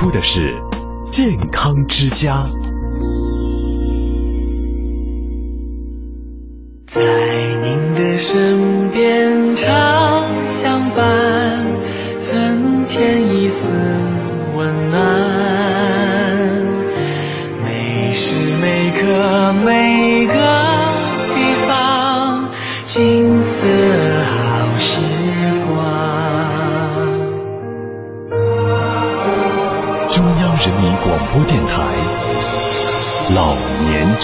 [0.00, 0.40] 出的是
[1.04, 2.42] 健康之家。
[6.86, 7.02] 在
[7.60, 11.82] 您的身边常相伴，
[12.18, 13.74] 增添一丝
[14.56, 15.02] 温暖。
[17.62, 20.39] 每时每刻每个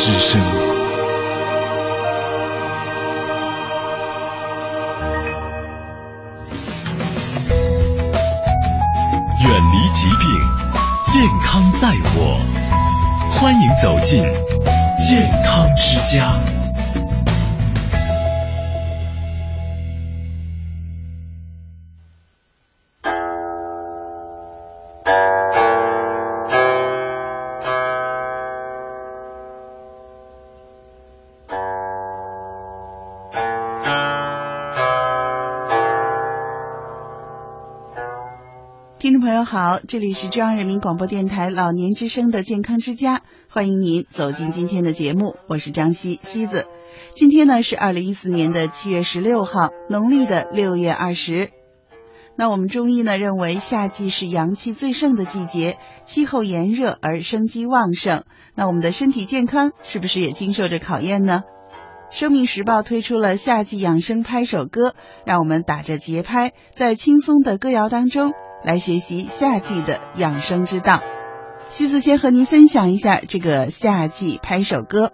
[0.07, 0.41] 之声。
[9.41, 10.41] 远离疾病，
[11.13, 12.39] 健康在我。
[13.33, 14.23] 欢迎走进
[14.97, 16.39] 健康之家。
[39.47, 46.67] 好，这里是中央人民广播电台老年之声的健康之家，欢迎您走进今天的节目，我是张希希子。
[47.15, 51.51] 今天呢是二零一四年的七月十六号，农历的六月二十。
[52.37, 58.25] 那我们中医呢认为夏季是阳气最盛的季节，气候炎热而生机旺盛，
[58.57, 61.45] 那我们的身体健康是不是也经受着考验呢？
[62.11, 68.33] 生命时报推出了夏季养生拍手歌，让我们打着节拍，在轻松的歌谣当中。
[68.65, 71.03] 来学习夏季的养生之道。
[71.69, 75.13] 西子先和您分享一下这个夏季拍手歌，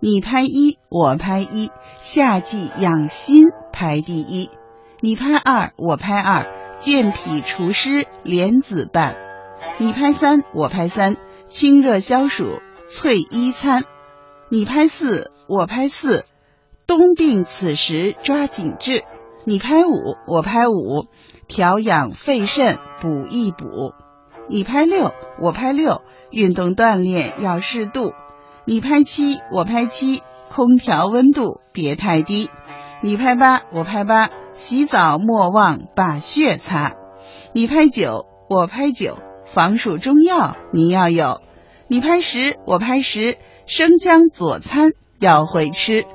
[0.00, 1.70] 你拍一，我拍一，
[2.00, 4.50] 夏季养心排第一。
[5.00, 6.46] 你拍二，我拍二，
[6.80, 9.16] 健脾除湿莲子伴。
[9.78, 11.16] 你拍三，我拍三，
[11.48, 13.84] 清热消暑翠衣餐。
[14.48, 16.24] 你拍四，我拍四，
[16.86, 19.04] 冬病此时抓紧治。
[19.44, 21.06] 你拍五，我拍五。
[21.52, 23.92] 调养肺肾，补一补。
[24.48, 28.14] 你拍六，我拍六，运动锻炼要适度。
[28.64, 32.48] 你拍七，我拍七，空调温度别太低。
[33.02, 36.94] 你拍八，我拍八，洗澡莫忘把血擦。
[37.52, 41.42] 你拍九，我拍九，防暑中药你要有。
[41.86, 43.36] 你拍十，我拍十，
[43.66, 46.06] 生姜佐餐要会吃。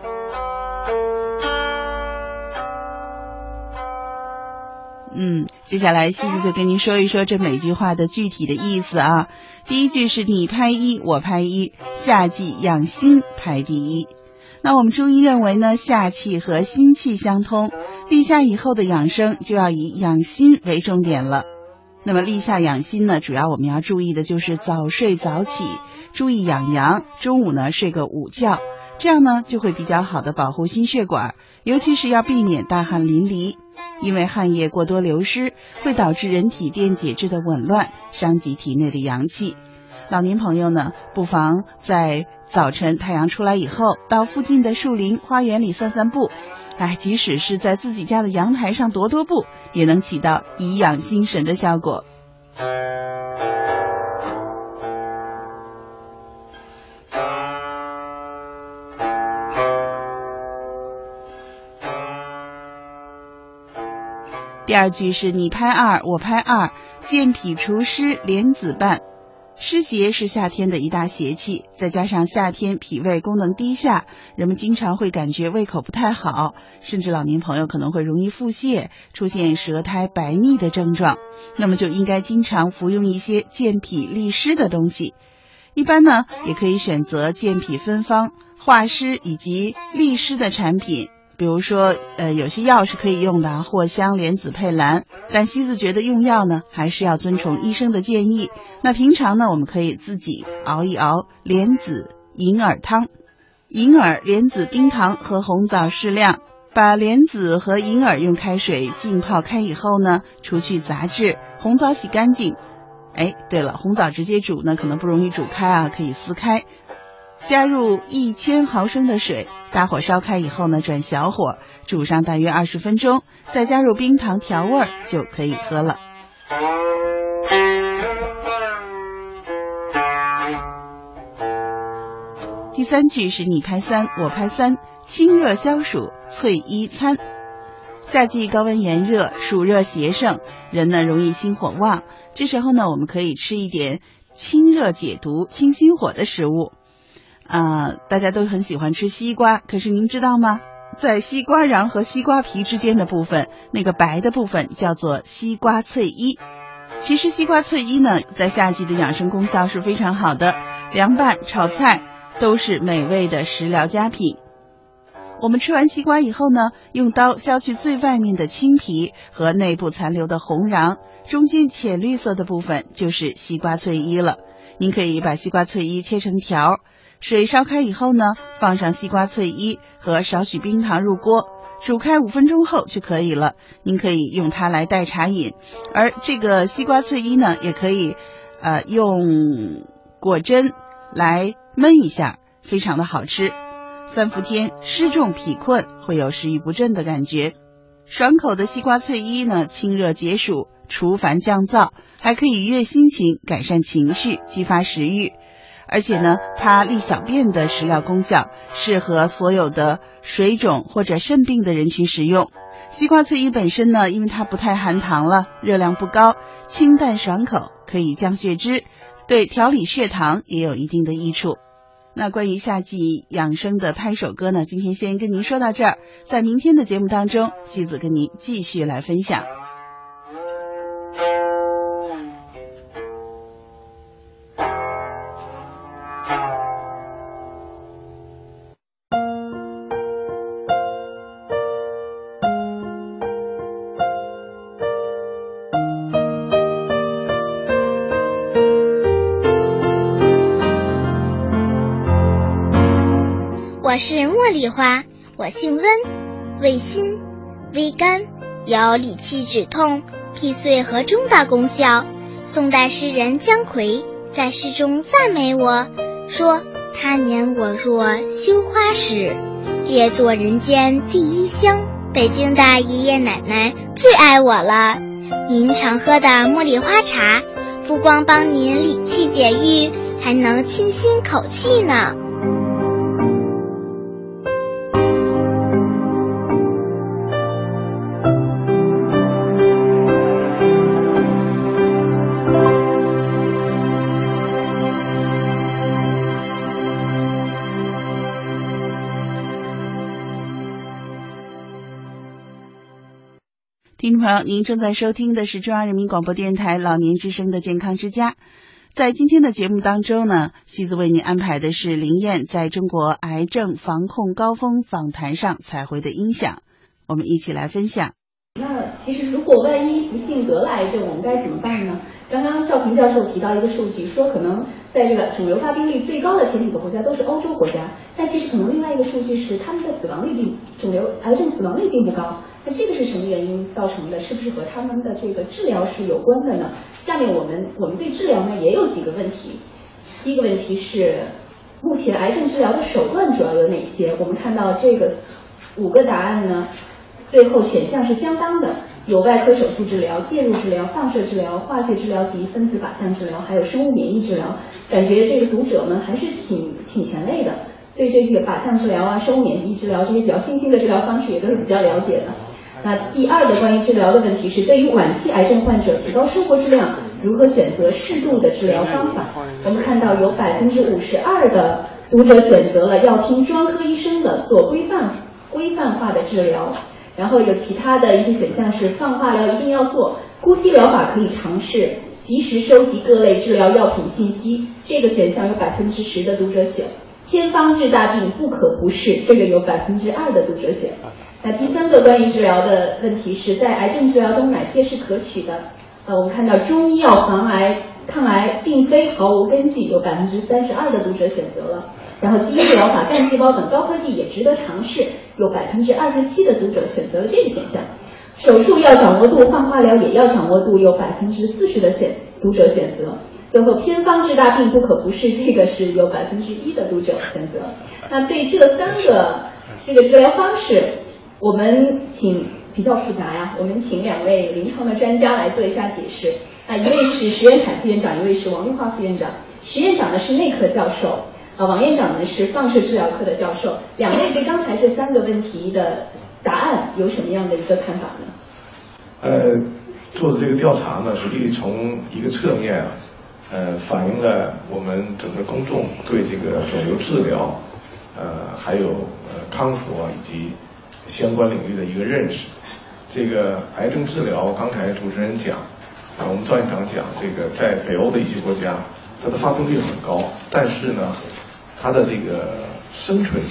[5.15, 9.27] 嗯，接下来西子就跟您说一说这每句话的具体的意思啊。
[9.65, 14.07] 第一句是你拍一，我拍一，夏季养心排第一。
[14.61, 17.71] 那我们中医认为呢，夏气和心气相通，
[18.09, 21.43] 立夏以后的养生就要以养心为重点了。
[22.03, 25.63] 那么立夏养心呢，主要我们要注意的就是早睡早起，
[26.13, 28.59] 注意养阳，中午呢睡个午觉，
[28.97, 33.55] 这样呢就会比较好的保护心血管，尤其是要避免大汗淋漓。
[34.01, 39.55] 因为汗液过多流失，会导致人体电解质的紊乱，伤及体内的阳气。
[40.09, 46.29] 老年朋友呢，不妨在早晨太阳出来以后，到附近的树林、花园里散散步。
[46.77, 52.05] 哎，即使是在自己家的阳台上踱踱步，也能起到颐养心神的效果。
[64.67, 66.73] 第二句是你拍二，我拍二，
[67.05, 68.99] 健脾除湿莲子拌。
[69.55, 81.15] 湿邪是夏天的一大邪气，再加上夏天脾胃功能低下，人们经常会感觉胃口不太好，甚至老年朋友可能会容易腹泻，出现舌苔白腻的症状。
[81.57, 85.13] 那么就应该经常服用一些健脾利湿的东西。
[85.75, 91.07] 一般呢，也可以选择健脾分方、化湿以及利湿的产品。
[91.37, 95.05] 比如说，呃，有些药是可以用的，藿香、莲子配蓝。
[95.31, 98.49] 但西子觉得用药呢，还是要遵从医生的建议。
[98.81, 103.07] 那平常呢，我们可以自己熬一熬莲子银耳汤，
[103.69, 106.39] 银耳、莲子、冰糖和红枣适量。
[106.73, 112.55] 把莲子和银耳用开水浸泡开以后呢，除去杂质，红枣洗干净。
[113.15, 116.65] 哎，对了，红枣直接煮呢，可能不容易煮开啊，可以撕开。
[117.47, 125.97] 加入一千毫升的水，大火烧开以后呢，转小火煮上大约二十分钟，再加入冰糖调味儿就可以喝了。
[132.73, 137.17] 第三句是你拍三，我拍三，清热消暑，翠衣餐。
[138.05, 140.39] 夏季高温炎热，暑热邪盛，
[140.71, 142.03] 人呢容易心火旺。
[142.33, 143.99] 这时候呢，我们可以吃一点
[144.31, 146.71] 清热解毒、清心火的食物。
[147.47, 150.59] 啊，大家都很喜欢吃西瓜，可是您知道吗？
[150.97, 156.39] 在西瓜瓤和西瓜皮之间的部分，那个白的部分叫做西瓜翠衣。
[156.99, 160.55] 其实西瓜翠衣呢，在夏季的养生功效是非常好的，
[160.93, 162.01] 凉拌、炒菜
[162.39, 164.37] 都是美味的食疗佳品。
[165.39, 170.97] 我们吃完西瓜以后呢，用刀削去最外面的青皮和内部残留的红瓤，
[171.27, 174.37] 中间浅绿色的部分就是西瓜翠衣了。
[174.79, 176.79] 您可以把西瓜翠衣切成条，
[177.19, 178.25] 水烧开以后呢，
[178.59, 181.49] 放上西瓜翠衣和少许冰糖入锅，
[181.83, 183.53] 煮开五分钟后就可以了。
[183.83, 185.53] 您可以用它来代茶饮，
[185.93, 188.15] 而这个西瓜翠衣呢，也可以
[188.61, 189.85] 呃用
[190.19, 190.73] 果针
[191.13, 193.51] 来焖一下，非常的好吃。
[194.13, 197.53] 三伏天湿重脾困，会有食欲不振的感觉。
[198.05, 205.33] 爽口的西瓜翠衣呢，清热解暑、除烦降燥，还可以愉悦心情、改善情绪、激发食欲。
[205.89, 212.51] 而且呢，它利小便的食疗功效，适合所有的水肿或者肾病的人群食用。
[212.91, 216.35] 西瓜翠衣本身呢，因为它不太含糖了，热量不高，
[216.67, 218.83] 清淡爽口，可以降血脂，
[219.27, 221.57] 对调理血糖也有一定的益处。
[222.13, 224.65] 那关于夏季养生的拍手歌呢？
[224.65, 225.97] 今天先跟您说到这儿，
[226.27, 229.66] 在明天的节目当中，西子跟您继续来分享。
[253.97, 255.03] 是茉莉花，
[255.37, 255.83] 我姓温，
[256.61, 257.19] 味辛，
[257.73, 258.21] 微甘，
[258.65, 260.03] 有理气止痛、
[260.35, 262.05] 辟秽和中的功效。
[262.45, 265.87] 宋代诗人姜夔在诗中赞美我
[266.27, 266.61] 说
[266.93, 269.35] ：“他年我若羞花时，
[269.85, 271.79] 列作人间第一香。”
[272.13, 274.99] 北京的爷爷奶奶最爱我了。
[275.49, 277.41] 您常喝的茉莉花茶，
[277.87, 279.91] 不光帮您理气解郁，
[280.21, 282.13] 还能清新口气呢。
[304.27, 308.35] 好，您正在收听的是中央人民广播电台老年之声的健康之家。
[308.93, 316.61] 在今天的节目当中呢，西子为您安排的是林燕在中国癌症防控高峰访谈上采回的音响，
[317.07, 318.16] 我们一起来分享。
[318.59, 321.99] 那其实如果万一不幸得了癌症，我们该怎么办呢？
[322.29, 332.37] 刚刚赵平教授提到一个数据，说可能在这个肿瘤发病率最高的前几个国家都是欧洲国家，但其实可能另外一个数据是他们的死亡率并肿瘤癌症死亡率并不高。
[332.65, 334.19] 那这个是什么原因造成的？
[334.19, 336.71] 是不是和他们的这个治疗是有关的呢？
[336.95, 339.59] 下面我们我们对治疗呢也有几个问题。
[340.23, 341.19] 第一个问题是，
[341.81, 344.15] 目前癌症治疗的手段主要有哪些？
[344.19, 345.13] 我们看到这个
[345.77, 346.67] 五个答案呢，
[347.29, 348.75] 最后选项是相当的。
[349.05, 354.57] 有外科手术治疗、介入治疗、放射治疗、化学治疗及分子靶向治疗，还有生物免疫治疗。
[354.89, 357.53] 感觉这个读者们还是挺挺前卫的，
[357.95, 362.25] 对这个靶向治疗啊、生物免疫治疗这些比较新兴的治疗方式也都是比较了解的。
[362.83, 366.93] 那第二个关于治疗的问题是，对于晚期癌症患者提高生活质量，
[367.23, 369.25] 如何选择适度的治疗方法？
[369.63, 375.13] 我们看到有百分之五十二的读者选择了要听专科医生的，做规范
[375.49, 376.73] 规范化的治疗。
[377.17, 386.85] 然后有其他的一些选项是放化疗一定要做，呼吸疗法可以尝试，及时收集各类治疗药品信息，这个选项有百分之十的读者选，
[387.27, 390.91] 偏方治大病不可不试，这个有百分之二的读者选。
[391.43, 395.53] 那第三个关于治疗的问题是在癌症治疗中哪些是可取的？
[396.05, 401.83] 呃，我们看到中医药防癌抗癌并非毫无根据，有百分之三十二的读者选择了。
[402.21, 405.05] 然后基因疗法、干细胞等高科技也值得尝试，
[405.37, 407.81] 有百分之二十七的读者选择了这个选项。
[408.37, 413.17] 手术要掌握度，放化疗也要掌握度，有百分之四十的选读者选择。
[413.47, 417.59] 最后偏方治大病不可不试，这个是有百分之一的读者选择。
[418.09, 419.39] 那对这三个
[419.85, 420.83] 这个治疗方式，
[421.39, 422.45] 我们请
[422.75, 426.33] 比较复杂呀，我们请两位临床的专家来做一下解释。
[426.67, 429.31] 啊，一位是石元凯副院长，一位是王玉华副院长。
[429.63, 431.19] 石院长呢是内科教授。
[431.57, 436.05] 呃，王院长呢是放射治疗科的教授，两位对刚才这三个问题的
[436.43, 438.31] 答案有什么样的一个看法呢？
[439.21, 439.29] 呃，
[440.13, 442.91] 做的这个调查呢，实际从一个侧面啊，
[443.51, 447.59] 呃，反映了我们整个公众对这个肿瘤治疗，
[448.15, 450.51] 呃，还有呃康复啊以及
[451.07, 452.49] 相关领域的一个认识。
[453.09, 455.57] 这个癌症治疗，刚才主持人讲，
[456.19, 458.77] 啊，我们赵院长讲，这个在北欧的一些国家，
[459.23, 460.21] 它的发病率很高，
[460.51, 461.11] 但是呢，
[461.81, 463.41] 他的这个生存，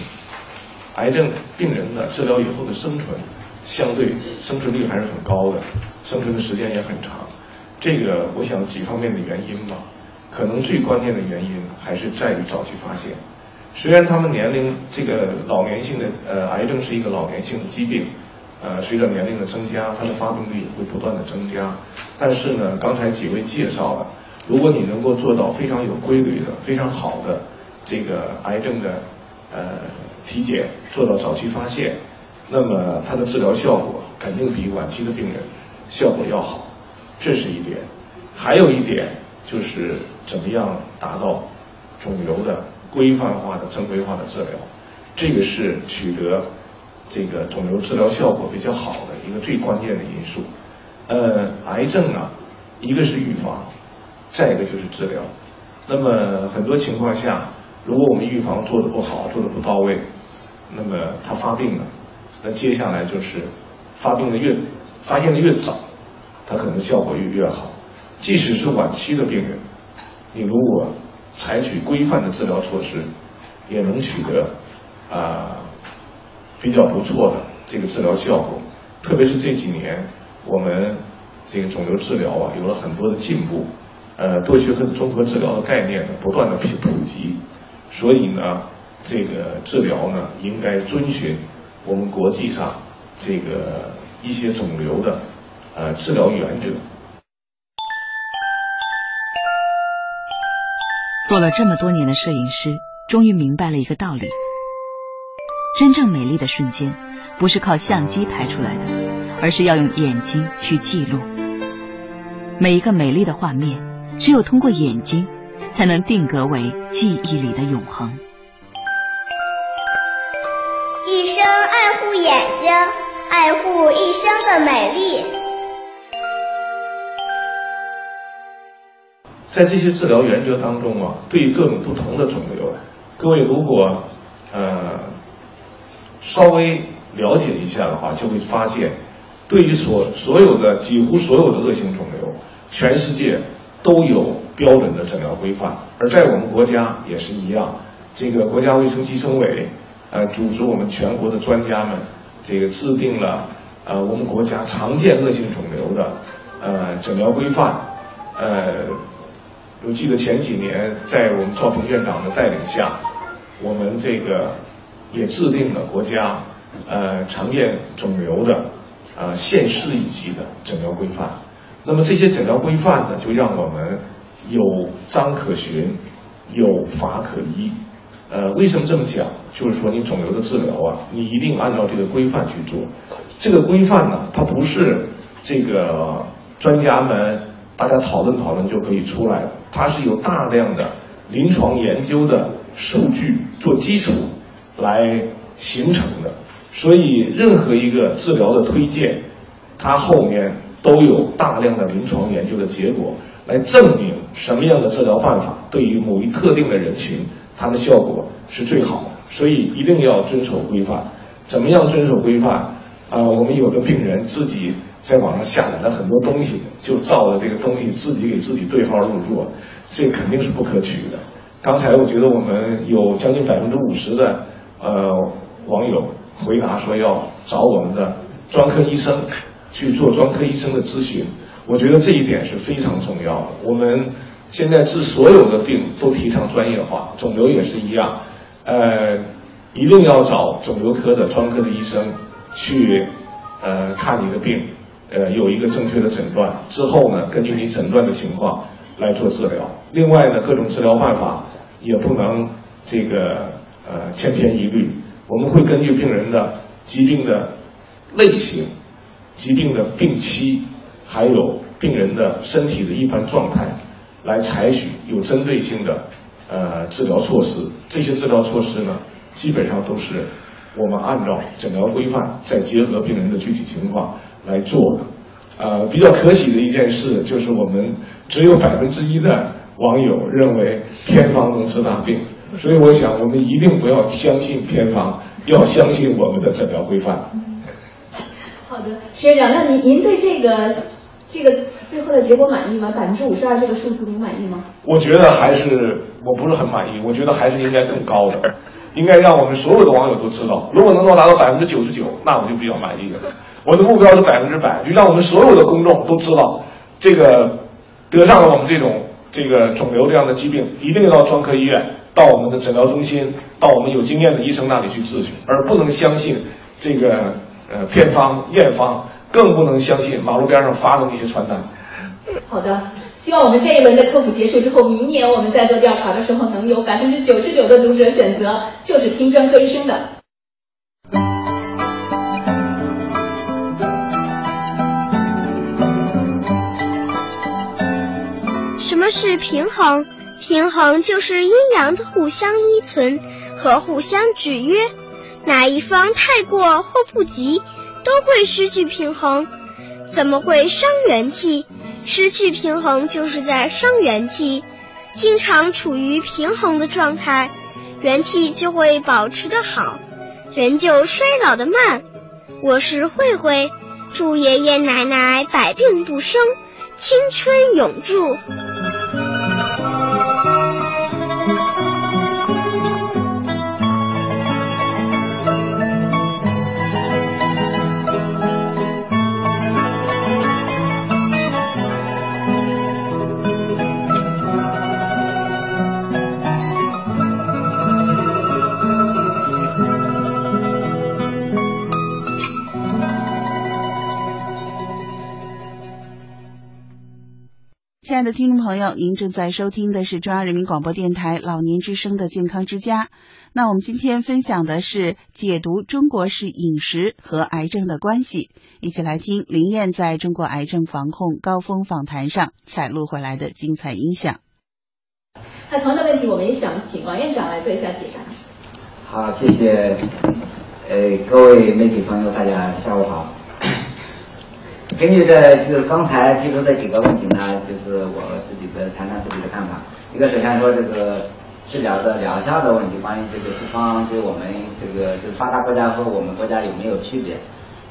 [0.97, 3.19] 癌症病人的治疗以后的生存，
[3.65, 5.61] 相对生存率还是很高的，
[6.05, 7.13] 生存的时间也很长。
[7.79, 9.77] 这个我想几方面的原因吧，
[10.31, 13.13] 可能最关键的原因还是在于早期发现。
[13.75, 18.07] 虽然他们年龄这个老年性的呃癌症是一个老年性的疾病。
[18.65, 21.77] 呃，随着年龄的增加，它的发病率也会不断的增加。
[22.19, 24.07] 但是呢，刚才几位介绍了，
[24.49, 27.43] 如果你能够做到非常有规律的、非常好的
[27.87, 29.01] 这个癌症的
[29.51, 29.79] 呃
[30.27, 31.95] 体检，做到早期发现，
[32.51, 35.37] 那么它的治疗效果肯定比晚期的病人
[35.89, 36.67] 效果要好。
[37.19, 37.79] 这是一点。
[38.35, 39.09] 还有一点
[39.47, 39.95] 就是
[40.27, 41.43] 怎么样达到
[42.05, 44.51] 肿瘤的规范化的正规化的治疗，
[45.17, 46.45] 这个是取得。
[47.09, 50.41] 这个肿瘤治疗效果比较好的一个最关键的因素，
[51.07, 52.33] 呃，癌症啊，
[52.81, 53.65] 一个是预防，
[54.33, 55.23] 再一个就是治疗。
[55.87, 57.47] 那么很多情况下，
[57.87, 59.99] 如果我们预防做的不好，做的不到位，
[60.75, 61.85] 那么它发病了，
[62.43, 63.39] 那接下来就是
[63.95, 64.59] 发病的越
[65.03, 65.79] 发现的越早，
[66.47, 67.71] 它可能效果越越好。
[68.19, 69.59] 即使是晚期的病人，
[70.35, 70.89] 你如果
[71.33, 73.03] 采取规范的治疗措施，
[73.69, 74.49] 也能取得
[75.11, 75.57] 啊。
[76.59, 78.59] 比较不错的这个治疗效果，
[79.03, 80.03] 特别是这几年
[80.47, 80.97] 我们
[81.45, 83.67] 这个肿瘤治疗啊有了很多的进步，
[84.17, 87.37] 呃，多学科综合治疗的概念呢不断的普普及，
[87.91, 88.63] 所以呢
[89.03, 91.39] 这个治疗呢应该遵循
[91.87, 92.75] 我们国际上
[93.19, 95.21] 这个一些肿瘤的
[95.75, 96.69] 呃治疗原则。
[101.29, 102.71] 做了这么多年的摄影师，
[103.09, 104.29] 终于明白了一个道理。
[105.79, 106.95] 真正美丽的瞬间，
[107.39, 108.85] 不是靠相机拍出来的，
[109.43, 111.19] 而是要用眼睛去记录。
[112.61, 115.27] 每一个美丽的画面，只有通过眼睛，
[115.69, 118.19] 才能定格为记忆里的永恒。
[121.07, 122.73] 一生爱护眼睛，
[123.31, 125.25] 爱护一生的美丽。
[129.49, 132.75] 在这些治疗原则当中啊，对于各种不同的肿瘤，
[133.19, 134.05] 各位如果
[134.53, 135.01] 呃。
[136.19, 136.83] 稍微
[137.15, 138.91] 了解一下的话，就会发现，
[139.49, 142.35] 对于所所有的几乎所有的恶性肿瘤，
[142.69, 143.43] 全世界
[143.87, 147.77] 都有标准的诊疗规范，而在我们国家也是一样。
[148.17, 149.69] 这个国家卫生计生委
[150.11, 151.97] 呃组织我们全国的专家们，
[152.43, 153.47] 这个制定了
[153.85, 156.13] 呃我们国家常见恶性肿瘤的
[156.61, 157.81] 呃诊疗规范。
[158.37, 158.83] 呃，
[159.87, 162.99] 我记得前几年在我们赵平院长的带领下，
[163.63, 164.51] 我们这个。
[165.13, 166.41] 也制定了国家
[166.87, 168.65] 呃常见肿瘤的
[169.17, 171.31] 呃县市一级的诊疗规范。
[171.87, 174.01] 那么这些诊疗规范呢，就让我们
[174.51, 174.61] 有
[175.09, 175.97] 章可循，
[176.53, 177.71] 有法可依。
[178.31, 179.27] 呃，为什么这么讲？
[179.53, 182.81] 就是说你肿瘤的治疗啊，你一定按照这个规范去做。
[183.39, 185.09] 这个规范呢，它不是
[185.43, 186.25] 这个
[186.59, 187.41] 专家们
[187.77, 190.91] 大家讨论讨论就可以出来的，它是有大量的
[191.31, 194.13] 临床研究的数据做基础。
[194.79, 195.23] 来
[195.55, 196.31] 形成的，
[196.71, 197.01] 所以
[197.35, 199.23] 任何一个治疗的推荐，
[199.79, 200.53] 它后面
[200.83, 203.15] 都有大量的临床研究的结果
[203.47, 209.11] 来证明什么样的治疗办法对于某一特定的人群，它的效果是最好的。
[209.29, 211.05] 所以一定要遵守规范。
[211.47, 212.53] 怎么样遵守规范？
[213.11, 219.47] 啊，我们有的病人自己在网上下载了很多东西，就照着这个东西自己给自己对号入座，
[219.93, 221.19] 这肯定是不可取的。
[221.63, 224.47] 刚才我觉得我们有将近百分之五十的。
[224.79, 225.33] 呃，
[225.67, 226.09] 网友
[226.45, 228.17] 回答说要找我们的
[228.49, 229.13] 专科医生
[229.71, 231.25] 去做专科医生的咨询，
[231.67, 233.47] 我觉得这一点是非常重要的。
[233.65, 234.11] 我们
[234.49, 238.21] 现在治所有的病都提倡专业化，肿瘤也是一样，
[238.65, 239.19] 呃，
[239.75, 242.03] 一定要找肿瘤科的专科的医生
[242.55, 243.09] 去
[243.63, 244.53] 呃看你的病，
[245.11, 248.65] 呃有一个正确的诊断之后呢，根据你诊断的情况
[248.99, 249.71] 来做治疗。
[249.93, 251.45] 另外呢，各种治疗办法
[251.81, 252.49] 也不能
[252.85, 253.57] 这个。
[253.89, 254.97] 呃，千篇一律，
[255.29, 257.51] 我们会根据病人的疾病的
[258.17, 258.67] 类型、
[259.37, 260.63] 疾病的病期，
[261.07, 263.69] 还有病人的身体的一般状态，
[264.25, 266.09] 来采取有针对性的
[266.51, 267.71] 呃治疗措施。
[267.89, 268.99] 这些治疗措施呢，
[269.35, 270.25] 基本上都是
[270.77, 274.15] 我们按照诊疗规范，再结合病人的具体情况
[274.47, 275.05] 来做的。
[275.59, 277.95] 呃，比较可喜的一件事就是我们
[278.29, 282.21] 只有百分之一的网友认为偏方能治大病，
[282.57, 287.31] 所以我想我们一定不要相信偏方，要相信我们的诊疗规范。
[288.77, 290.71] 好的，石院长，那您您对这个
[291.29, 291.51] 这个
[291.89, 292.93] 最后的结果满意吗？
[292.95, 294.65] 百分之五十二这个数字您满意吗？
[294.85, 298.39] 我觉得还是我不是很满意，我觉得还是应该更高的，
[298.95, 300.71] 应该让我们所有的网友都知道。
[300.75, 303.19] 如果能够达到百分之九十九，那我就比较满意了。
[303.65, 306.61] 我的目标是百分之百，就让我们所有的公众都知道，
[306.99, 307.61] 这个
[308.11, 316.45] 得上了我们这种这个肿瘤这样的疾病，一定要到专科医院，到我们的诊疗中心，到我们有经验的医生那里去咨询，而不能相信
[316.77, 317.37] 这个
[317.71, 321.63] 呃偏方验方，更不能相信马路边上发的那些传单。
[322.49, 330.11] 好的，希望我们这一轮的科普结束之后，明年我们在做调查的时候，能有百分之九十九的读者选择就是听专科医生的。
[338.79, 340.05] 什么是平衡？
[340.39, 343.21] 平衡就是阴阳的互相依存
[343.57, 344.75] 和互相制约，
[345.47, 347.63] 哪一方太过或不及，
[348.05, 349.47] 都会失去平衡。
[350.11, 351.65] 怎么会伤元气？
[352.05, 354.63] 失去平衡就是在伤元气。
[355.15, 357.51] 经常处于平衡的状态，
[358.03, 359.99] 元气就会保持的好，
[360.55, 362.03] 人就衰老的慢。
[362.63, 363.71] 我是慧慧，
[364.13, 366.41] 祝爷爷奶奶百病不生，
[366.97, 368.37] 青春永驻。
[398.17, 403.11] 亲爱的听众朋友，您正在收听的是中央人民广播电台老年之声的健康之家。
[403.53, 408.49] 那我们今天分享的是解读中国式饮食和癌症的关系，
[408.81, 414.37] 一起来听林燕在中国癌症防控高峰访谈上采录回来的精彩音响。
[415.71, 418.25] 那同样的问题，我们也想请王院长来做一下解答。
[419.05, 419.95] 好，谢谢。
[420.89, 423.36] 呃，各位媒体朋友，大家下午好。
[424.99, 429.79] 根据这就是刚才提出的几个问题呢，就是我自己的谈谈自己的看法。
[430.15, 431.21] 一个首先说这个
[431.67, 434.41] 治疗的疗效的问题，关于这个西方对我们
[434.81, 437.37] 这个就发达国家和我们国家有没有区别？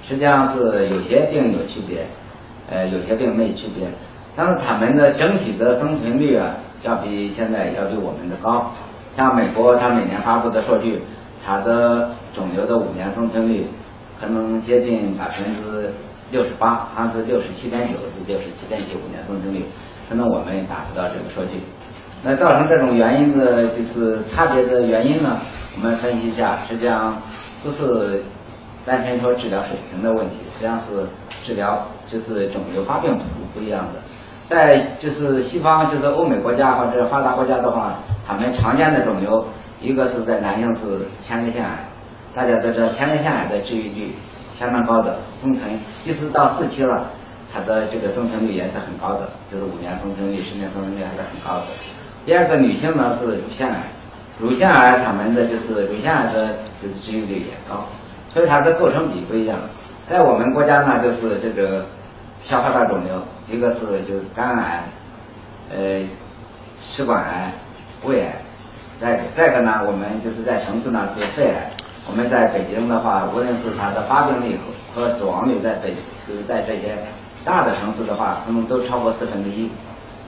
[0.01, 2.07] 实际上是有些病有区别，
[2.71, 3.87] 呃，有些病没区别。
[4.35, 8.71] 但是他们的整体的生存率啊，要比现在要比我们的高。
[9.15, 11.03] 像美国，它每年发布的数据，
[11.45, 13.67] 它的肿瘤的五年生存率
[14.19, 15.93] 可能接近百分之。
[16.35, 19.63] 六十八，好像是六十七点九，是六十七点九五年生存率，
[20.09, 21.61] 可能我们达不到这个数据。
[22.21, 25.39] 那造成这种原因的，就是差别的原因呢？
[25.77, 27.15] 我们分析一下，实际上
[27.63, 28.21] 不是
[28.85, 34.01] 单纯说治疗水平的问题，实际上是治疗就是肿瘤发病谱不一样的。
[34.43, 37.95] 在就是西方，就是欧美国家或者发达国家的话，
[38.27, 39.45] 他们常见的肿瘤，
[39.79, 41.87] 一个是在男性是前列腺癌，
[42.33, 44.13] 大家都知道前列腺癌的治愈率。
[44.55, 47.11] 相当高的生存，即使到四期了，
[47.53, 51.65] 它的这个生存率也是很高的，就是五年生存率、十年生存率还是很高的。
[52.25, 53.77] 第二个女性呢是乳腺癌，
[54.39, 57.85] 乳腺癌他们的就是乳腺癌的就是治愈率也高，
[58.29, 59.59] 所以它的构成比不一样。
[60.03, 61.85] 在我们国家呢，就是这个
[62.41, 64.83] 消化道肿瘤，一个是就是肝癌，
[65.69, 66.03] 呃，
[66.81, 67.51] 食管癌、
[68.03, 68.35] 胃癌，
[69.01, 71.69] 再再一个呢，我们就是在城市呢是肺癌。
[72.07, 74.57] 我们在北京的话，无论是它的发病率
[74.93, 75.91] 和死亡率，在北
[76.27, 76.95] 就是在这些
[77.43, 79.69] 大的城市的话，可能都超过四分之一，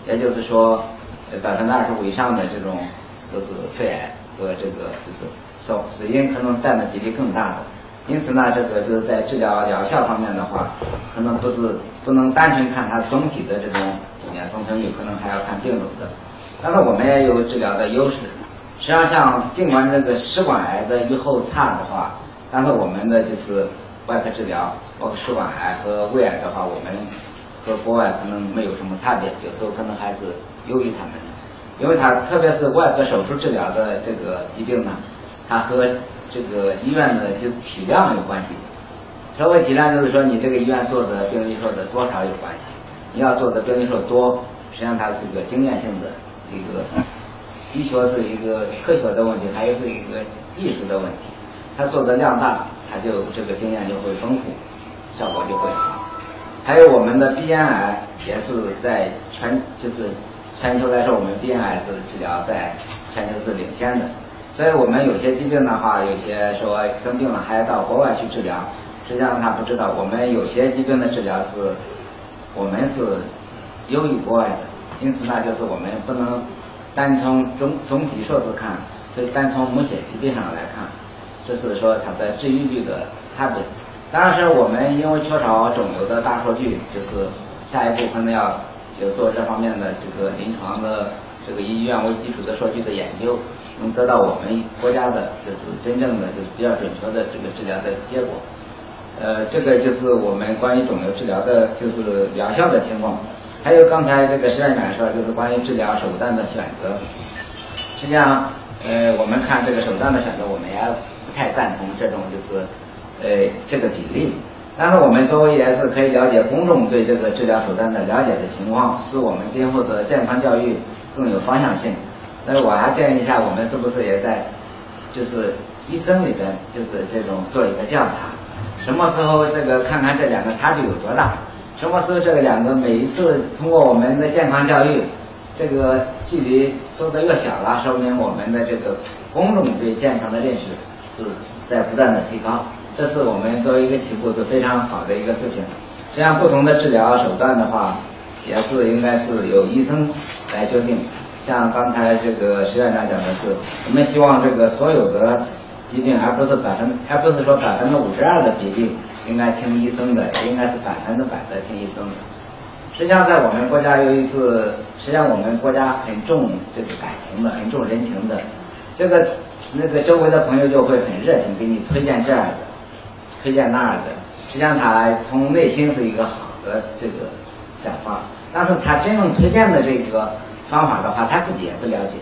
[0.07, 0.83] 也就是说，
[1.43, 2.79] 百分之二十五以上的这种
[3.31, 7.57] 都是肺癌和这个就是死死因可能占的比例更大的。
[8.07, 10.69] 因此呢，这个就是在治疗疗效方面的话，
[11.13, 13.81] 可能不是不能单纯看它总体的这种
[14.27, 16.09] 五年生存率，可能还要看病种的。
[16.63, 18.21] 但是我们也有治疗的优势。
[18.79, 22.13] 实际上，像尽管这个食管癌的预后差的话，
[22.51, 23.67] 但是我们的就是
[24.05, 26.93] 外科治疗，包括食管癌和胃癌的话，我们
[27.65, 30.25] 和国外可能没有什么差别，有时候可能还是
[30.67, 31.13] 优于他们。
[31.79, 34.91] 因为它特别是外科手术治疗的这个疾病呢，
[35.47, 35.85] 它和
[36.29, 38.55] 这个医院的就体量有关系。
[39.35, 42.71] 所谓体量，就是说你这个医院做的病例数的多少有关系。
[43.13, 46.07] 你要做的病例数多，实际上它是一个经验性的
[46.51, 46.83] 一个。
[47.73, 50.21] 医学是一个科学的问题，还有是一个
[50.57, 51.19] 艺术的问题。
[51.77, 54.43] 他做的量大，他就这个经验就会丰富，
[55.11, 56.03] 效果就会好。
[56.63, 60.09] 还有我们的鼻咽癌也是在全就是
[60.53, 62.73] 全球来说，我们鼻咽癌是治疗在
[63.13, 64.05] 全球是领先的。
[64.53, 68.55] 所以我们有些疾病的话，有些说生病了还要到国外去治疗，
[69.07, 71.75] 实际上他不知道，我们有些疾病的治疗是
[72.55, 73.19] 我们是
[73.89, 74.57] 优于国外的。
[74.99, 76.41] 因此呢，就是我们不能
[76.97, 78.71] 单从总总体数字看，
[79.15, 80.83] 就单从某些疾病上来看，
[81.45, 83.03] 这是说它的治愈率的
[83.35, 83.61] 差别。
[84.11, 87.27] 当然是我们因为缺少肿瘤的大数据，就是
[87.71, 88.59] 下一步可能要
[88.99, 91.11] 就做这方面的这个临床的
[91.45, 93.37] 这个以医院为基础的数据的研究，
[93.79, 98.33] 能得到我们国家的就是真正的就是比较准确的这个治疗的结果。
[99.21, 103.19] 呃，这个就是我们关于肿瘤治疗的就是疗效的情况。
[103.63, 106.97] 还有刚才这个石院长说，就是关于治疗手段的选择。
[107.97, 108.51] 实际上，
[108.87, 110.75] 呃，我们看这个手段的选择，我们也
[111.25, 112.65] 不太赞同这种就是。
[113.19, 114.35] 呃，这个比例，
[114.77, 120.77] 但是我们作为也是可以了解公众对这个治疗手段的了解的情况，使我们今后的健康教育
[121.15, 121.95] 更有方向性。
[122.45, 124.45] 那我还建议一下，我们是不是也在
[125.11, 125.55] 就是
[125.89, 128.13] 医生里边，就是这种做一个调查，
[128.85, 131.37] 什么时候这个看看这两个差距有多大？
[131.77, 135.03] 什么时候这个两个每一次通过我们的健康教育，
[135.55, 138.97] 这个距离缩得越小了，说明我们的这个
[139.31, 140.63] 公众对健康的认识
[141.15, 141.23] 是
[141.69, 142.65] 在不断的提高。
[142.97, 145.63] 这是我们作为一个起步是非常好的一个事情。
[146.09, 147.95] 实际上，不同的治疗手段的话，
[148.47, 150.09] 也是应该是由医生
[150.51, 151.05] 来决定。
[151.45, 153.55] 像刚才这个石院长讲的是，
[153.87, 155.45] 我们希望这个所有的
[155.85, 162.13] 疾病，而不是百分，而不是说百分之五十二的比例应该听医生的，应该是百分之百的听医生的。
[162.97, 168.41] 实际上，在我们国家由于是，实际上我们国家很重这个感情的，很重人情的，
[168.95, 169.27] 这个
[169.73, 172.53] 那个周围的朋友就会很热情给你推荐这样的。
[173.39, 174.05] 推荐那儿的，
[174.49, 177.29] 实际上他从内心是一个好的这个
[177.77, 180.31] 想法，但是他真正推荐的这个
[180.67, 182.17] 方法的话，他自己也不了解，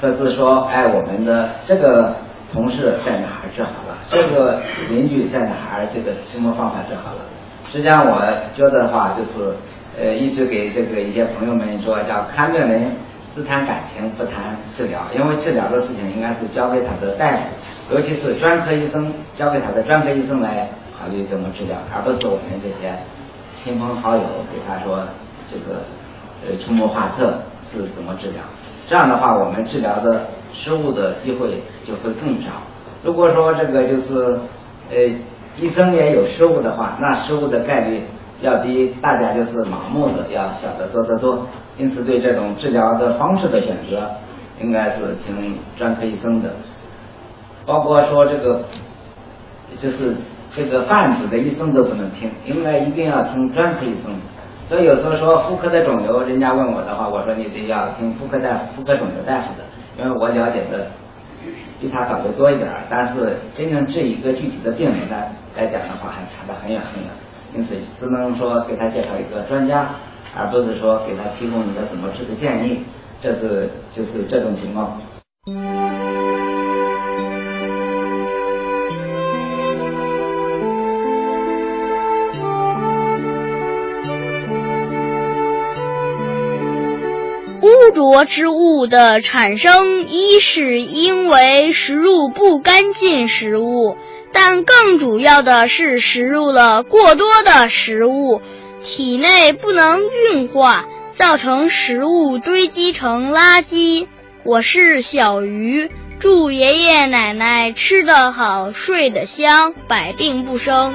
[0.00, 2.16] 说是说，哎，我们的这个
[2.52, 7.20] 同事在哪儿治好了，这个邻居在哪儿，这个什么方法治好了。
[7.70, 8.20] 实际上，我
[8.54, 9.54] 觉得的话，就是
[9.98, 12.94] 呃，一直给这个一些朋友们说，叫看病人
[13.32, 17.42] 只谈感情，不谈治疗，因为治疗的事情应该是交给他的大夫。
[17.90, 22.96] 尤其是专科医生交给他的专科医生来考虑怎么治疗，而不是我们这些
[23.54, 25.04] 亲朋好友给他说
[25.48, 25.82] 这个
[26.48, 28.42] 呃出谋划策是怎么治疗。
[28.86, 32.50] 这样的话，我们治疗的失误的机会就会更少。
[33.02, 34.38] 如果说这个就是
[34.90, 34.96] 呃
[35.58, 38.02] 医生也有失误的话，那失误的概率
[38.40, 41.46] 要比大家就是盲目的要小得多得多。
[41.76, 44.08] 因此，对这种治疗的方式的选择，
[44.60, 46.50] 应该是听专科医生的。
[47.66, 48.62] 包括说这个，
[49.76, 50.16] 就是
[50.54, 54.12] 这个泛指的医生都不能听，应该一定要听专科医生。
[54.68, 59.64] 所以有时候说妇科的肿瘤，人家问我的话，我说你得要听妇科大夫、妇科肿瘤大夫的，
[59.96, 60.88] 因为我了解的
[61.80, 62.82] 比他稍微多一点儿。
[62.90, 67.10] 但是真正治一个具体的病人来来讲的话，还差得很远很远。
[67.54, 69.88] 因此只能说给他介绍一个专家，
[70.34, 72.84] 而不是说给他提供一个怎么治的建议。
[73.22, 75.00] 这是就是这种情况。
[87.96, 93.96] 浊之物的产生，一是因为食入不干净食物，
[94.34, 98.42] 但更主要的是食入了过多的食物，
[98.84, 104.08] 体内不能运化，造成食物堆积成垃圾。
[104.44, 110.94] 我是小鱼，祝爷爷奶奶吃得好，睡得香，百病不生。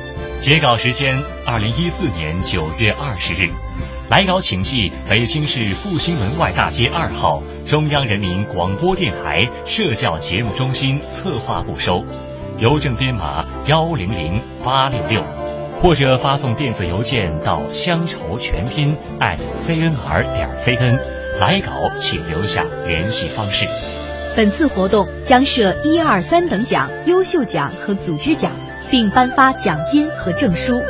[0.41, 3.47] 截稿时间：二零一四年九月二十日，
[4.09, 12.03] 来稿请寄北京市复兴门外大街二号中央人民广播电台社教节目中心策划部收，
[12.57, 15.23] 邮政编码幺零零八六六，
[15.79, 20.97] 或者发送电子邮件到乡愁全拼 @cnr 点 cn，
[21.39, 23.67] 来稿请留下联系方式。
[24.35, 28.51] 本次活动将设一二三等奖、优秀奖和组织奖。
[28.91, 30.83] 并颁发奖金和证书，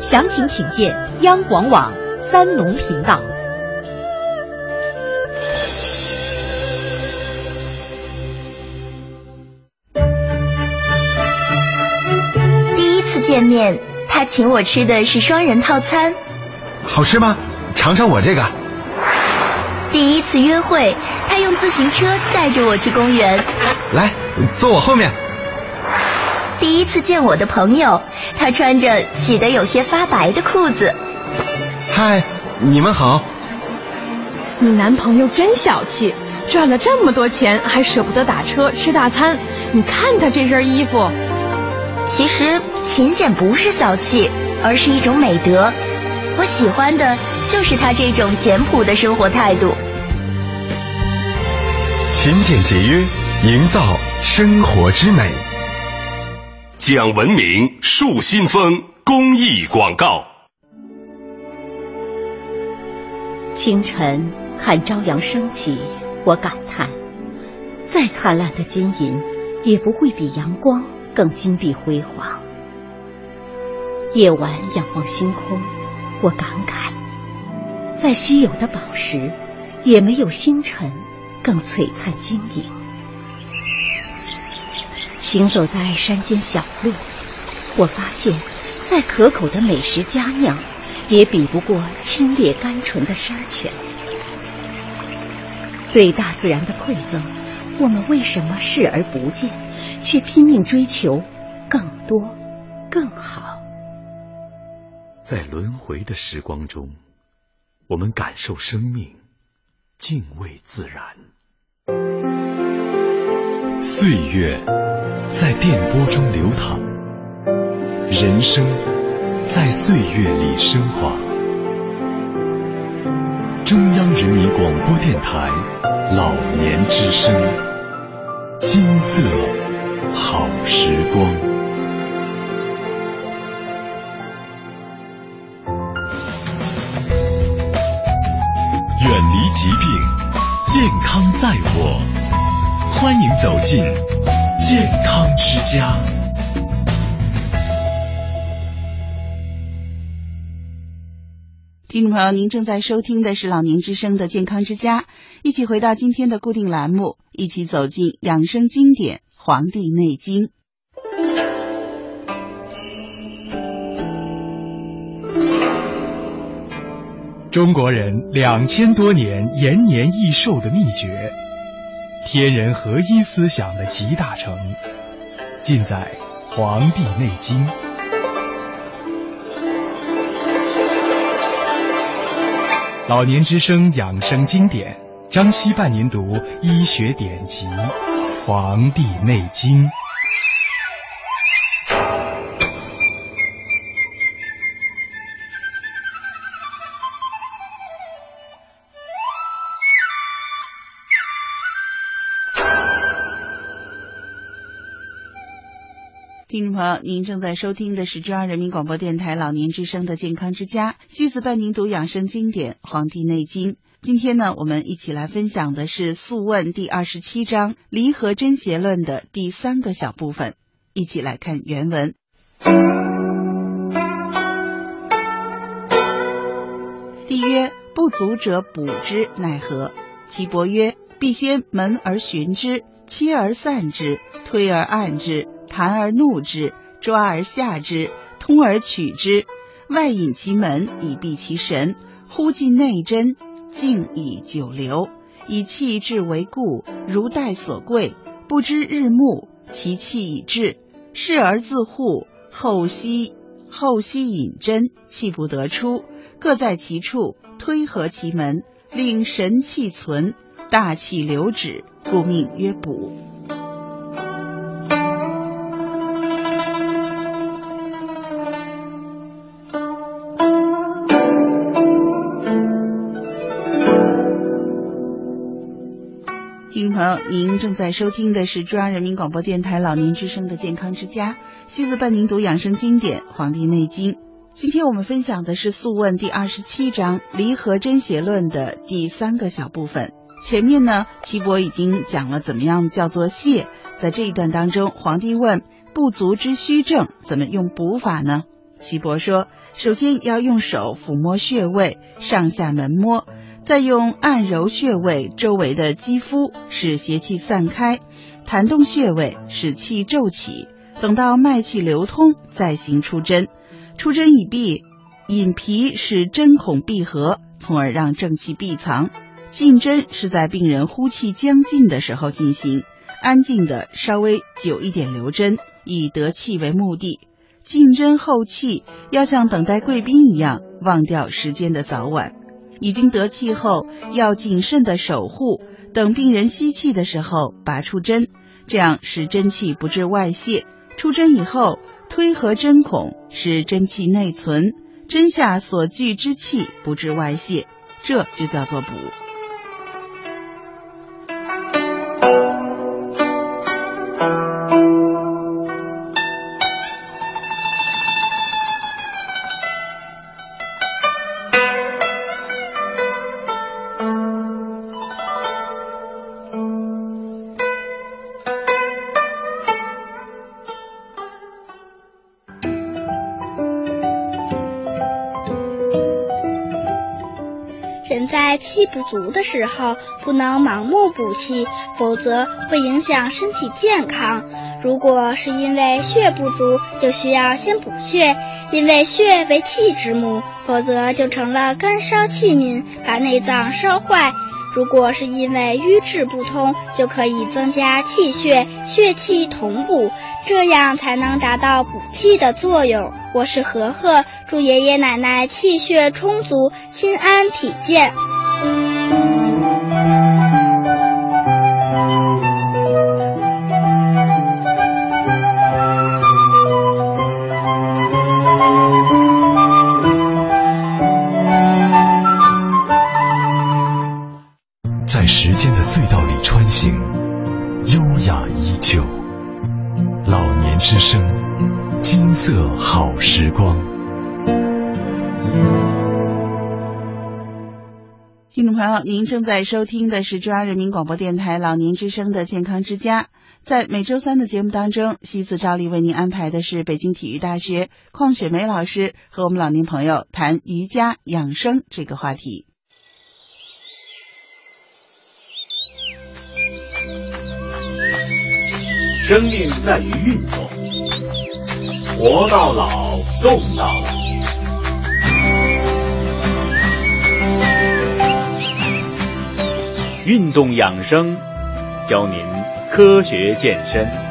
[0.00, 3.20] 详情请见央广网三农频道。
[12.76, 16.14] 第一次见面，他请我吃的是双人套餐，
[16.84, 17.36] 好吃吗？
[17.74, 18.44] 尝尝我这个。
[19.90, 20.94] 第一次约会，
[21.28, 23.42] 他用自行车载着我去公园，
[23.92, 24.12] 来，
[24.54, 25.10] 坐我后面。
[26.58, 28.00] 第一次见我的朋友，
[28.38, 30.94] 他穿着洗得有些发白的裤子。
[31.92, 32.22] 嗨，
[32.60, 33.22] 你们好。
[34.58, 36.14] 你男朋友真小气，
[36.46, 39.38] 赚了这么多钱还舍不得打车吃大餐。
[39.72, 41.10] 你看他这身衣服。
[42.04, 44.30] 其实勤俭不是小气，
[44.62, 45.72] 而是一种美德。
[46.38, 47.16] 我喜欢的
[47.50, 49.74] 就是他这种简朴的生活态度。
[52.12, 53.02] 勤俭节约，
[53.44, 53.82] 营造
[54.22, 55.30] 生活之美。
[56.78, 60.26] 讲文明树新风公益广告。
[63.54, 65.78] 清晨看朝阳升起，
[66.26, 66.90] 我感叹：
[67.86, 69.18] 再灿烂的金银，
[69.64, 70.84] 也不会比阳光
[71.14, 72.42] 更金碧辉煌。
[74.12, 75.58] 夜晚仰望星空，
[76.22, 76.92] 我感慨：
[77.94, 79.32] 再稀有的宝石，
[79.82, 80.92] 也没有星辰
[81.42, 82.64] 更璀璨晶莹。
[85.26, 86.92] 行走在山间小路，
[87.76, 88.40] 我发现，
[88.84, 90.56] 再可口的美食佳酿，
[91.10, 93.72] 也比不过清冽甘醇的山泉。
[95.92, 97.20] 对大自然的馈赠，
[97.80, 99.50] 我们为什么视而不见，
[100.04, 101.20] 却拼命追求
[101.68, 102.32] 更多、
[102.88, 103.60] 更好？
[105.24, 106.94] 在轮回的时光中，
[107.88, 109.16] 我们感受生命，
[109.98, 111.16] 敬畏自然。
[113.88, 114.60] 岁月。
[115.30, 116.80] 在电波中流淌，
[118.10, 118.66] 人生
[119.44, 121.12] 在岁月里升华。
[123.64, 125.50] 中央人民广播电台
[126.16, 127.32] 老年之声，
[128.58, 129.22] 金色
[130.12, 131.55] 好时光。
[143.60, 143.80] 进，
[144.58, 145.96] 健康之家。
[151.88, 155.06] 听众朋友，您正在收听的是老年之声的健康之家，
[155.42, 160.44] 一起回到今天的固定栏目，一起走进养生经典《黄帝内经》。
[167.50, 171.30] 中国人两千多年延年益寿的秘诀，
[172.26, 174.58] 天人合一思想的集大成，
[175.62, 176.10] 尽在
[176.56, 177.64] 《黄帝内经》。
[183.06, 184.96] 老年之声养生经典，
[185.30, 187.66] 张希伴您读医学典籍
[188.44, 189.86] 《黄帝内经》。
[206.76, 213.72] 朋友，您正在收听的是中央人民广播电台老年之声的健康之家，西子伴您读养生经典《黄帝内经》。
[214.02, 220.52] 今天呢，我们一起来分享的是《素问》第二十七章《离合真邪论》的第三个小部分，
[220.92, 222.12] 一起来看原文。
[227.26, 229.94] 帝曰：“不足者补之，奈何？”
[230.28, 238.08] 岐伯曰：“必先门而寻之，切而散之，推而按之。”弹而怒之，抓而下之，
[238.38, 239.44] 通而取之，
[239.90, 241.96] 外引其门以闭其神，
[242.30, 243.36] 忽进内针，
[243.68, 245.10] 静以久留，
[245.48, 248.14] 以气至为固，如待所贵，
[248.48, 250.78] 不知日暮，其气已至，
[251.12, 253.34] 视而自护，后息
[253.68, 256.04] 后息引针，气不得出，
[256.40, 258.62] 各在其处，推合其门，
[258.94, 260.32] 令神气存，
[260.70, 263.35] 大气流止，故命曰补。
[277.14, 284.12] 您正在收听的是中央人民广播电台老年之声的健康之家，西子伴您读养生经典《黄帝内经》。
[284.54, 290.12] 今天我们分享的是《素问》第二十七章《离合真邪论》的第三个小部分。
[290.42, 293.66] 前面呢，岐伯已经讲了怎么样叫做泻，
[293.98, 295.62] 在这一段当中，皇帝问
[295.94, 298.42] 不足之虚症怎么用补法呢？
[298.80, 303.26] 岐伯说，首先要用手抚摸穴位，上下门摸。
[303.66, 307.96] 再用按揉穴位周围的肌肤，使邪气散开；
[308.46, 310.68] 弹动穴位，使气骤起。
[311.00, 313.48] 等到脉气流通，再行出针。
[313.98, 314.84] 出针已毕，
[315.26, 319.10] 引皮使针孔闭合，从而让正气闭藏。
[319.50, 322.84] 进针是在病人呼气将尽的时候进行，
[323.20, 327.18] 安静的稍微久一点留针，以得气为目的。
[327.64, 332.45] 进针后气要像等待贵宾一样，忘掉时间的早晚。
[332.80, 335.62] 已经得气后，要谨慎的守护，
[335.92, 338.28] 等病人吸气的时候拔出针，
[338.66, 340.64] 这样使真气不致外泄。
[340.96, 344.72] 出针以后，推合针孔，使真气内存，
[345.08, 347.66] 针下所聚之气不致外泄，
[348.02, 348.88] 这就叫做补。
[378.66, 384.42] 气不足的时候，不能盲目补气，否则会影响身体健康。
[384.82, 386.64] 如果是因为血不足，
[387.00, 388.36] 就需要先补血，
[388.72, 394.32] 因为血为气之母，否则就成了干烧器皿，把内脏烧坏。
[394.74, 400.10] 如果是因为瘀滞不通，就可以增加气血，血气同补，
[400.46, 403.12] 这样才能达到补气的作用。
[403.34, 408.12] 我是和和，祝爷爷奶奶气血充足，心安体健。
[439.16, 443.28] 您正在收听的是中央人民广播电台老年之声的健康之家。
[443.64, 452.66] 在每周三的节目当中，西子照例为您安排的是北京体育大学邝雪梅老师和我们老年朋友谈瑜伽养生这个话题。
[459.22, 460.68] 生命在于运动，
[462.18, 464.25] 活到老，动到老。
[470.26, 471.36] 运动养生，
[472.08, 472.36] 教您
[472.90, 474.25] 科学健身。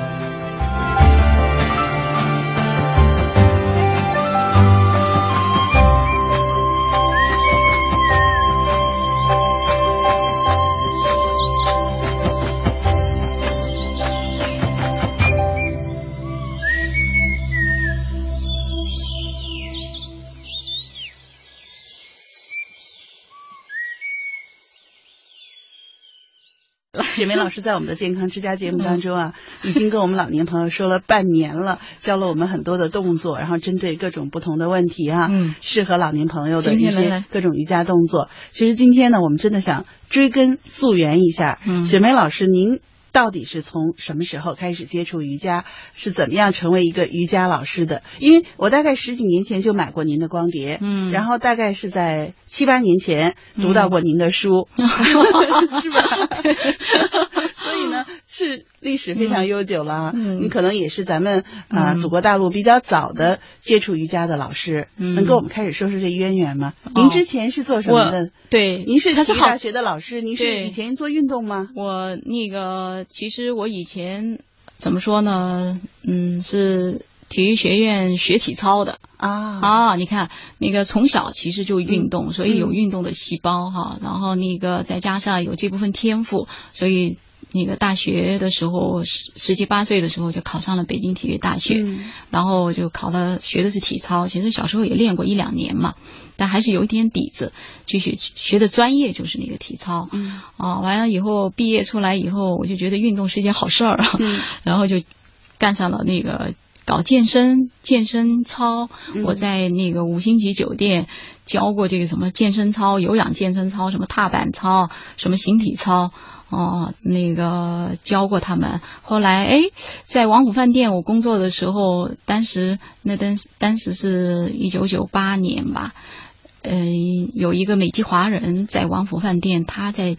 [27.25, 29.33] 雪梅老师在我们的健康之家节目当中啊，
[29.65, 38.29] 已经跟我们老年朋友说了半年了，教了我们很多的动作，然后针对各种不同的问题啊，嗯，适合老年朋友的一些各种瑜伽动作。
[38.51, 42.79] 其实今天呢，我们真的想追根溯源一下，嗯，雪梅老师您。
[43.15, 45.63] 到底是从什么时候开始接触瑜伽？
[45.95, 48.03] 是怎么样成为一个瑜伽老师的？
[48.19, 54.83] 因为我大概十几年前就买过您的光碟，嗯，然后大概是在七八年前读到过您的书， 嗯、
[55.81, 56.03] 是吧？
[57.65, 60.13] 所以呢，是历史非常悠久了。
[60.15, 66.73] 嗯，你可能也是咱们啊、呃、祖国大陆比较早的接触瑜伽的老师，嗯，能跟我们开始说说这渊源吗？
[66.83, 68.29] 哦、您之前是做什么的？
[68.49, 71.69] 对，您是体育大学的老师，您是以前做运动吗？
[71.75, 73.05] 我那个。
[73.09, 74.39] 其实我以前
[74.77, 75.79] 怎么说呢？
[76.05, 79.95] 嗯，是体育学院学体操的啊啊！
[79.95, 83.97] 你看那个从小其实就运动，嗯、所以有运动的细胞哈。
[84.01, 87.17] 然后那个再加上有这部分天赋，所以
[87.55, 94.27] 那个大学的时候十十七八岁的时候就考上了北京体育大学，嗯、然后就考了学的是体操。
[94.27, 95.95] 其实小时候也练过一两年嘛。
[96.37, 97.53] 但还是有一点底子，
[97.85, 105.01] 就学学的专业就是那个体操，嗯，啊，完了以后毕业出来以后，我就觉得运动是一件好事儿，嗯， 然后就
[105.57, 106.53] 干上了那个
[106.85, 108.89] 搞健身健身操。
[109.13, 111.07] 嗯、我在那个五星级酒店
[111.45, 116.11] 教过这个什么健身操、有氧健身操、什么踏板操、什么形体操，
[116.49, 118.81] 哦，那个教过他们。
[119.01, 119.61] 后来哎，
[120.05, 125.91] 在王府饭店我工作的时候，当时那当当时是一九九八年吧。
[126.61, 130.17] 嗯，有一个美籍华人在王府饭店，他在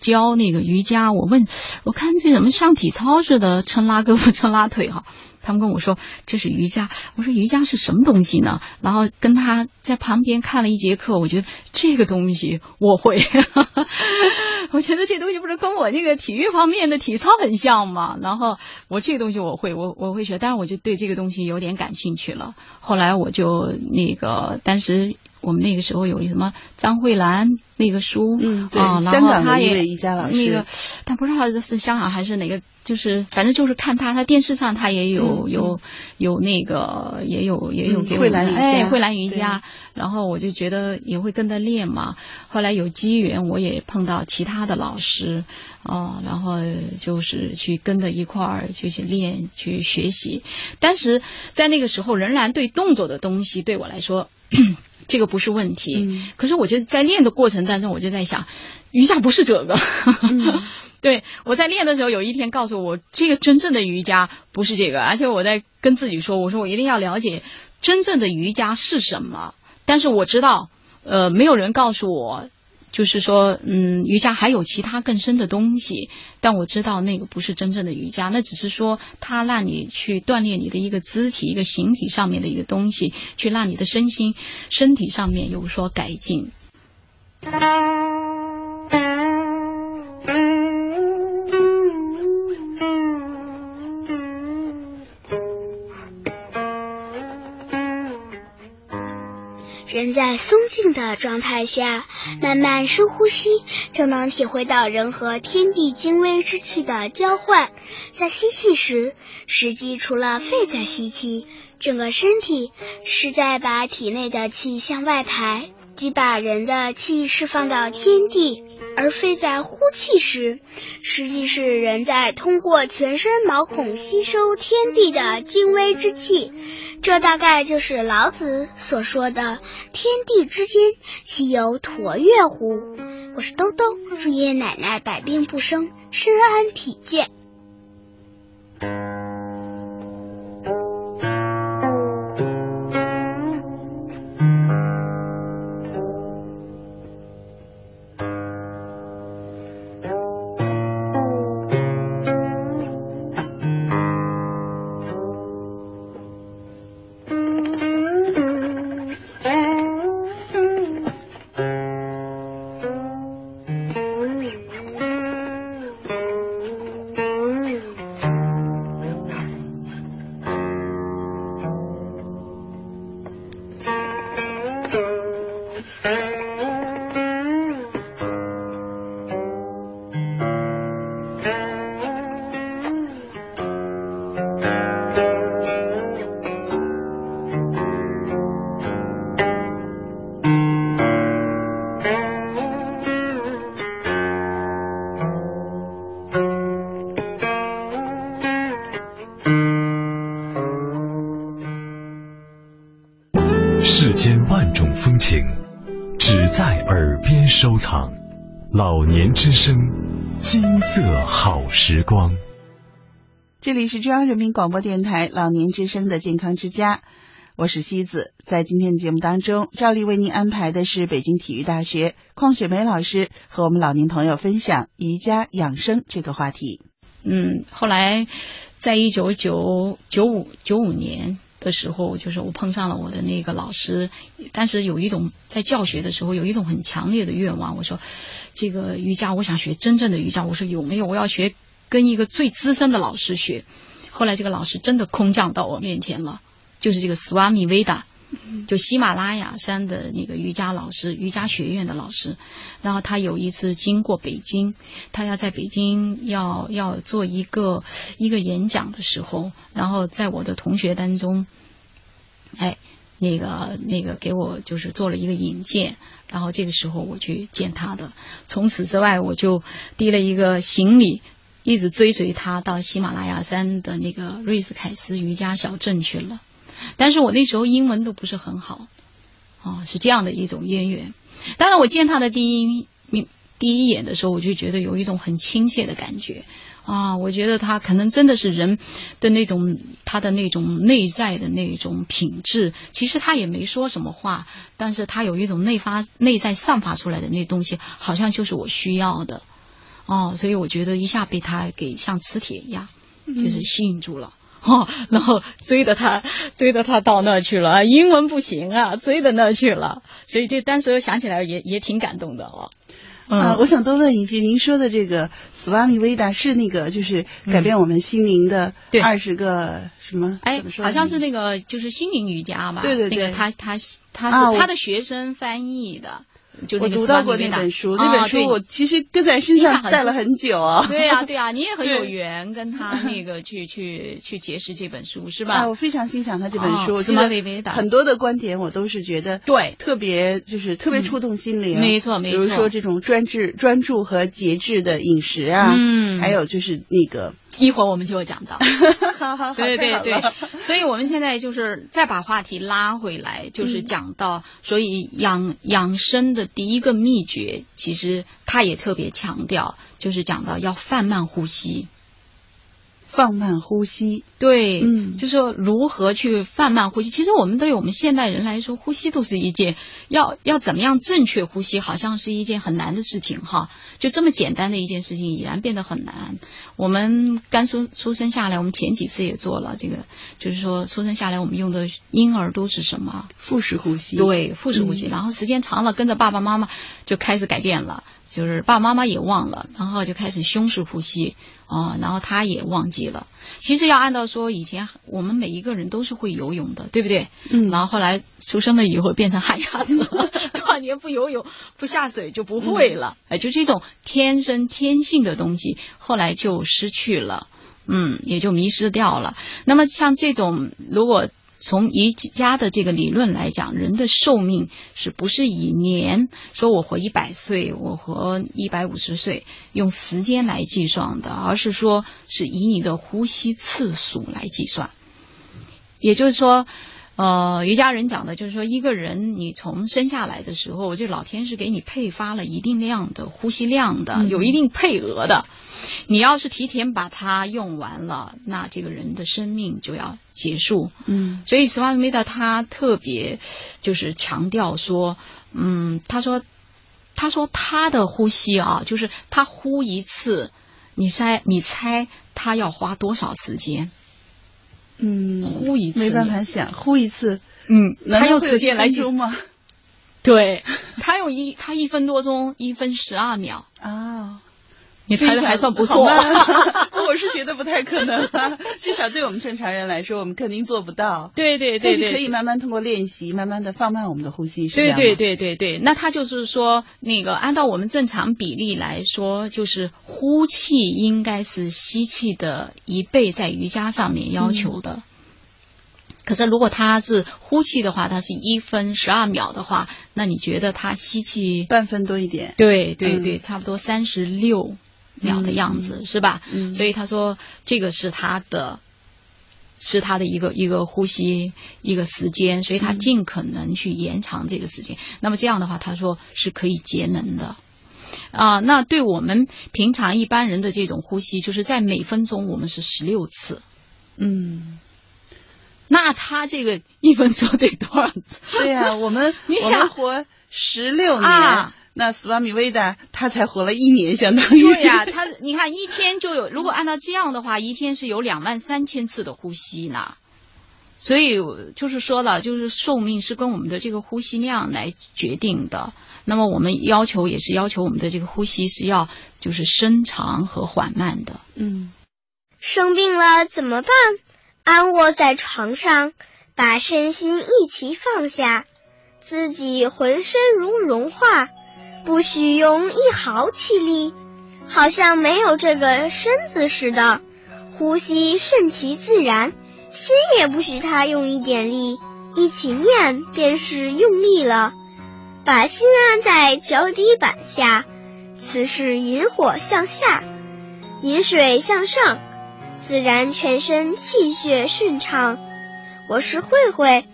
[0.00, 1.12] 教那个瑜伽。
[1.12, 1.46] 我问，
[1.84, 5.04] 我看这怎么像体操似的，抻拉胳膊，抻拉腿哈。
[5.44, 8.60] 他们跟我说这是瑜伽，我说瑜伽是什么东西呢？
[8.82, 13.18] 然后跟他在旁边看了一节课，我觉得这个东西我会，
[14.72, 18.16] 我觉得这东西不是跟我这个体育方面的体操很像吗？
[18.20, 22.54] 然后我这个东西我会，我我会学，但是我就对这个东西有点感兴趣了。
[22.80, 25.16] 后来我就那个当时。
[25.44, 30.66] 我们那个时候有一什么张慧兰那个书，嗯，对，啊，香港的一位瑜伽老师，那个，
[31.04, 35.80] 但不知道是香港还是哪个，就是反正就是看他，他电视上他也有、嗯、有
[36.16, 42.16] 有那个也有也有给我慧兰瑜伽，哎，慧兰瑜伽，然后我就觉得也会跟着练嘛。
[42.48, 45.44] 后来有机缘，我也碰到其他的老师，
[45.82, 46.58] 哦，然后
[47.00, 50.42] 就是去跟着一块儿去去练去学习。
[50.78, 51.20] 但是
[51.52, 54.28] 在那个时候，仍然对动作的东西对我来说。
[55.06, 58.46] 这个不是问题，嗯、可是我觉得在练的过程当中，我就在想，
[58.90, 59.76] 瑜伽不是这个。
[60.22, 60.62] 嗯、
[61.00, 67.42] 对我在练的时候，有一天告诉我，这个真正的瑜伽不是这个，而且我在跟自己说，我说我一定要了解
[67.80, 69.54] 真正的瑜伽是什么。
[69.84, 70.70] 但是我知道，
[71.04, 72.48] 呃，没有人告诉我，
[72.94, 76.08] 就是说，嗯，瑜伽还有其他更深的东西。
[76.40, 84.36] 但我知道那个不是真正的瑜伽，那只是说它让你去锻炼你的一个肢体、一个形体上面的一个东西，去让你的身心、
[84.70, 86.52] 身体上面有所改进。
[100.14, 102.06] 在松静的状态下，
[102.40, 103.48] 慢慢深呼吸，
[103.92, 107.72] 就能体会到人和天地精微之气的交换。
[108.12, 109.14] 在吸气时，
[109.46, 111.48] 实际除了肺在吸气，
[111.80, 112.72] 整个身体
[113.04, 118.64] 是在把体内的气向外排，即把人的气释放到天地；
[118.96, 120.58] 而非在呼气时，
[121.02, 126.52] 实际是人在通过全身毛孔吸收天地的精微之气。
[127.00, 129.58] 这大概就是老子所说的
[129.92, 130.82] “天地之间，
[131.24, 132.96] 岂有橐越乎”。
[133.36, 133.84] 我是兜兜，
[134.18, 137.30] 祝爷爷奶奶百病不生，身安体健。
[211.94, 212.36] 时光。
[213.60, 217.02] 这里是中央人民广播电台老年之声的健康之家，
[217.54, 218.34] 我是西子。
[218.44, 226.80] 在今天的节目当中，照例为您安排的是北京体育大学邝雪梅老师和我们老年朋友分享瑜伽养生这个话题。
[227.22, 228.26] 嗯，后来
[228.78, 234.10] 在一九九九五九五年的时候，就是我碰上了我的那个老师，
[234.50, 238.00] 但是有一种在教学的时候有一种很强烈的愿望，我说
[238.52, 241.06] 这个瑜伽我想学真正的瑜伽，我说有没有？
[241.06, 241.54] 我要学
[241.88, 243.64] 跟一个最资深的老师学。
[244.10, 246.40] 后来这个老师真的空降到我面前了，
[246.80, 248.02] 就是这个 Swami Veda。
[248.66, 252.36] 就喜马拉雅山的那个瑜伽老师，瑜伽学院的老师，
[252.82, 254.74] 然后他有一次经过北京，
[255.12, 257.84] 他要在北京要要做一个
[258.18, 261.46] 一个演讲的时候，然后在我的同学当中，
[262.56, 262.76] 哎，
[263.18, 265.96] 那个那个给我就是做了一个引荐，
[266.28, 268.12] 然后这个时候我去见他的，
[268.48, 269.62] 从此之外我就
[269.96, 271.22] 提了一个行李，
[271.64, 276.40] 一直追随他到喜马拉雅山的那个瑞斯凯斯瑜伽小镇去了。
[276.96, 278.86] 但是我那时候英文都不是很好，
[279.62, 281.14] 啊，是这样的一种渊源。
[281.56, 283.26] 当然，我见他的第一面、
[283.58, 286.44] 第一眼的时候，我就觉得有一种很亲切的感觉
[286.84, 288.78] 啊，我觉得他可能真的是人
[289.20, 292.74] 的那种他的那种内在的那种品质。
[292.92, 294.46] 其实他也没说什么话，
[294.76, 299.42] 但是他有一种内发、内在散发出来的那东西，好像就是我需要的
[300.06, 302.88] 哦，所以我觉得一下被他给像磁铁一样，
[303.26, 304.34] 就是吸引住了。
[304.64, 306.22] 哦，然后追着他，
[306.56, 307.84] 追着他到那去了。
[307.84, 310.02] 英文不行啊，追着那去了。
[310.26, 312.70] 所以就当时想起来也也挺感动的哦。
[313.28, 320.38] 啊，我想多问一句，您说的这个斯瓦米维达是那个就是改变我们心灵的二十个什么？
[320.42, 322.80] 哎，好像是那个就是心灵瑜伽吧？
[322.80, 323.76] 对对对，那个他他
[324.14, 326.22] 他是他的学生翻译的。
[326.68, 330.86] 就我读到过那本书，那本书我其实跟在身上带了很久啊。
[330.88, 335.68] 对啊，对啊，你也很有缘跟他 那个去去去结识这本书是吧？
[335.68, 341.78] 我非常欣赏他这本书，我记得很多的观点我都是觉得对特别就是特别触动心灵。
[341.80, 347.34] 没错没错，比如说这种专制、专注和节制的饮食啊，嗯，还有就是那个。
[347.58, 348.58] 一会儿我们就会讲到，
[349.18, 350.22] 好好好，对对对，
[350.60, 361.88] 所以我们现在就是再把话题拉回来，就是讲到，所以养养生的第一个秘诀，其实他也特别强调，就是讲到要放慢呼吸。
[363.14, 367.10] 放慢呼吸，对，嗯，就说如何去放慢呼吸。
[367.10, 369.76] 其实我们对于我们现代人来说，呼吸都是一件
[370.08, 373.70] 要要怎么样正确呼吸，好像是一件很难的事情哈。
[374.00, 376.36] 就这么简单的一件事情，已然变得很难。
[376.74, 379.98] 我们刚出出生下来，我们前几次也做了这个，
[380.40, 384.16] 就是说出生下来我们用的婴儿都是什么腹式呼吸？
[384.16, 385.06] 对，腹式呼吸。
[385.06, 386.68] 然后时间长了，跟着爸爸妈妈
[387.06, 388.02] 就开始改变了。
[388.28, 391.36] 就是爸爸妈妈也忘了，然后就开始胸式呼吸，
[391.68, 393.26] 哦，然后他也忘记了。
[393.60, 397.28] 其实要按照说，以前我们每一个人都是会游泳的，对不对？
[397.50, 397.70] 嗯。
[397.70, 401.46] 然后后来出生了以后变成旱鸭子了， 多少年不游泳、
[401.78, 403.16] 不下水就不会了。
[403.28, 407.46] 哎，就这种天生天性的东西，后来就失去了，
[407.86, 409.36] 嗯，也就迷失掉了。
[409.64, 424.90] 那么像这种，如果从瑜伽的这个理论来讲，人的寿命是不是以年说我活一百岁，我活一百五十岁，用时间来计算的，而是说是以你的呼吸次数来计算。
[425.98, 426.66] 也就是说，
[427.16, 435.44] 呃，瑜伽人讲的就是说，一个人你从生下来的时候，这老天是给你配发了一定量的呼吸量的，有一定配额的。
[436.06, 440.90] 你要是提前把它用完了，那这个人的生命就要结束。
[441.06, 443.38] 嗯，所以斯瓦米达他特别
[443.80, 445.16] 就是强调说，
[445.52, 446.42] 嗯，他说，
[447.14, 450.50] 他说他的呼吸啊，就是他呼一次，
[450.94, 453.90] 你猜你猜他要花多少时间？
[454.98, 455.98] 嗯，呼一次。
[456.00, 459.36] 没办法想，呼一次，嗯，他用时间来计一分钟吗？
[460.22, 460.62] 对。
[461.00, 464.40] 他用一他一分多钟，一分十二秒，啊，
[465.06, 466.02] 你猜的还算不错。
[467.06, 471.30] 我是觉得不太可能啊，至少对我们正常人来说，我们肯定做不到。
[471.34, 485.02] 对对对对可以慢慢通过练习，慢慢的放慢我们的呼吸，是对对对对对，那他就是说，那个按照我们正常比例来说，就是呼气应该是吸气的一倍，在瑜伽上面要求的。
[486.24, 492.54] 可是如果他是呼气的话，他是一分十二秒的话，那你觉得他吸气半分多一点？
[492.56, 494.74] 对对嗯对，差不多三十六
[495.24, 496.40] 秒的样子，是吧？
[496.52, 498.78] 嗯所以他说这个是他的，
[499.80, 501.52] 是他的一个一个呼吸
[501.82, 504.96] 一个时间，所以他嗯尽可能去延长这个时间。
[505.20, 507.56] 那么这样的话，他说是可以节能的。
[508.30, 513.60] 啊，那对我们平常一般人的这种呼吸，就是在每分钟我们是十六次。
[514.16, 514.78] 嗯，
[515.88, 518.40] 那他这个一分钟得多少次？
[518.52, 530.14] 对呀、我们 你想活十六年，啊那斯瓦米维达他才活了一年，相当于对呀、他你看一天就有，如果按照这样的话，一天是有两万三千次的呼吸呢。
[530.98, 531.36] 所以
[531.76, 535.92] 就是说了，就是寿命是跟我们的这个呼吸量来决定的。
[536.24, 539.08] 那么我们要求也是要求我们的这个呼吸是要
[539.40, 541.40] 就是深长和缓慢的。
[541.54, 541.92] 嗯，
[542.58, 543.90] 生病了怎么办？
[544.64, 546.12] 安卧在床上，
[546.54, 548.64] 把身心一起放下，
[549.20, 551.48] 自己浑身如融化，
[552.04, 554.12] 不许用一毫气力，
[554.68, 557.20] 好像没有这个身子似的。
[557.72, 559.52] 呼吸顺其自然，
[559.88, 561.98] 心也不许他用一点力，
[562.36, 564.72] 一起念便是用力了。
[565.44, 567.84] 把心安在脚底板下，
[568.38, 570.22] 此是引火向下，
[571.02, 572.18] 引水向上。
[572.76, 575.38] 自然全身气血顺畅。
[576.08, 577.06] 我是慧慧，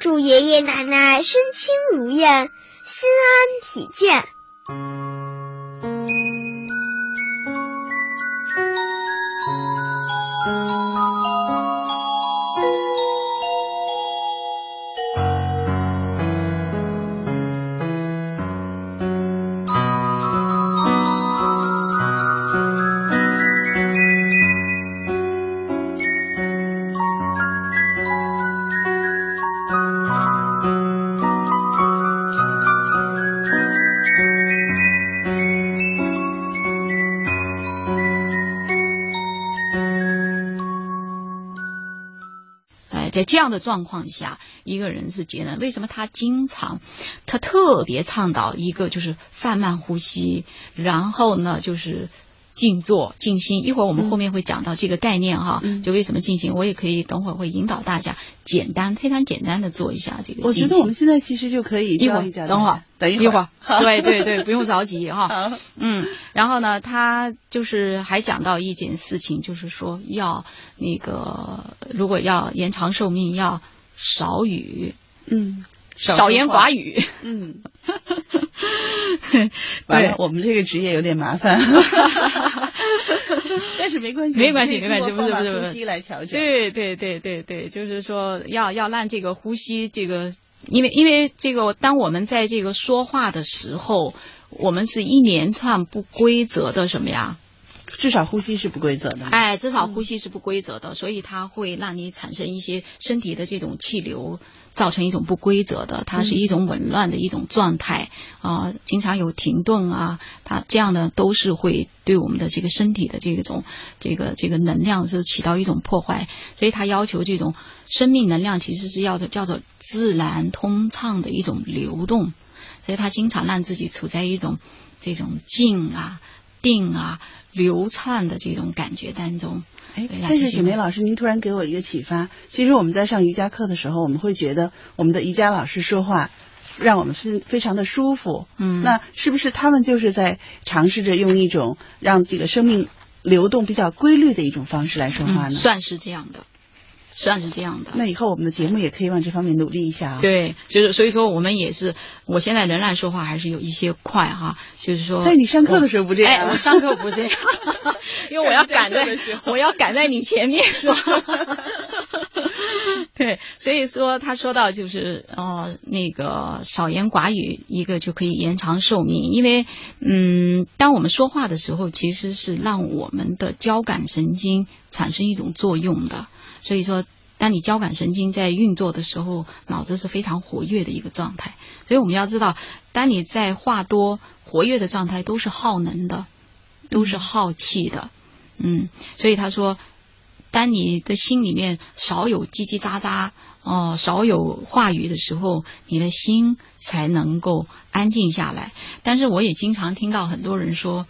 [0.00, 2.48] 祝爷爷奶奶身轻如燕，
[3.00, 5.19] 心安体健。
[43.40, 45.58] 这样的状况下，一个人是节能。
[45.58, 46.78] 为什么他经常，
[47.24, 52.10] 他特别倡导一个就是放慢呼吸，然后呢就是
[52.60, 53.64] 静坐静心。
[53.64, 60.52] 一会儿我们后面会讲到这个概念哈，嗯就为什么静心，我也可以等会儿会引导大家简单非常简单的做一下这个我。
[60.52, 63.48] 觉得我们现在其实就可以一会儿等会儿，等一一会儿，
[63.80, 65.26] 对对对，不用着急哈。
[65.48, 70.44] 好，嗯，然后呢，他就是还讲到一件事情，就是说要
[70.76, 73.62] 那个如果要延长寿命，要
[73.96, 74.94] 少语，
[75.26, 75.64] 嗯，
[76.00, 77.02] 少言寡语。
[77.22, 77.62] 嗯，
[79.86, 81.60] 完了对，我们这个职业有点麻烦，
[83.78, 86.40] 但是没关系，没关系，没关系，不是不是不是，呼吸来调整。
[86.40, 90.32] 对对对对对，就是说要要让这个呼吸这个，
[90.68, 94.14] 因为因为这个，当我们在这个说话的时候，
[94.50, 97.36] 我们是一连串不规则的什么呀？
[98.00, 99.26] 至少呼吸是不规则的。
[99.26, 104.40] 哎，至少呼吸是不规则的，所以它会让你产生一些身体的这种气流，
[104.72, 108.08] 造成一种不规则的，它是一种紊乱的一种状态
[108.40, 113.64] 啊、经常有停顿啊，它这样呢都是会对我们的这个身体的这种
[113.98, 116.26] 这个这个能量是起到一种破坏，
[116.56, 117.54] 所以它要求这种
[117.90, 122.32] 生命能量其实是要做叫做自然通畅的一种流动，
[122.86, 124.58] 所以他经常让自己处在一种
[125.02, 126.18] 这种静啊。
[126.62, 127.20] 定啊，
[127.52, 129.62] 流畅的这种感觉当中。
[129.96, 132.28] 哎，但是雪梅老师，您突然给我一个启发。
[132.48, 136.30] 其实我们在上瑜伽课的时候，我们会觉得我们的瑜伽老师说话
[136.78, 138.46] 让我们非非常的舒服。
[138.58, 142.88] 嗯那是不是他们就是在尝试着用一种让这个生命
[143.22, 145.50] 流动比较规律的一种方式来说话呢？
[145.50, 146.44] 嗯算是这样的。
[147.10, 147.92] 算是这样的。
[147.94, 150.18] 那以后我们的节目也可以往这方面努力一下啊。
[150.20, 151.94] 对，就是所以说我们也是，
[152.26, 155.24] 我现在仍然说话还是有一些快哈，就是说。
[155.24, 156.32] 在你上课的时候不这样？
[156.32, 157.32] 哎，我上课不这样，
[158.30, 160.94] 因为我要赶在，我要赶在你前面说。
[163.14, 169.66] 对，所以说他说到就是呃那个少言寡语，一个就可以延长寿命，因为
[170.00, 176.28] 嗯，当我们说话的时候，其实是让我们的交感神经产生一种作用的。
[176.62, 177.04] 所以说，
[177.38, 181.54] 当你交感神经在运作的时候，脑子是非常活跃的一个状态。
[181.86, 182.56] 所以我们要知道，
[182.92, 186.26] 当你在话多、活跃的状态，都是耗能的，
[186.88, 188.10] 都是耗气的。
[188.58, 189.78] 嗯，所以他说。
[190.52, 193.30] 当你的心里面少有叽叽喳喳
[193.62, 198.72] 哦，少有话语的时候，你的心才能够安静下来。
[199.04, 201.06] 但是我也经常听到很多人说：“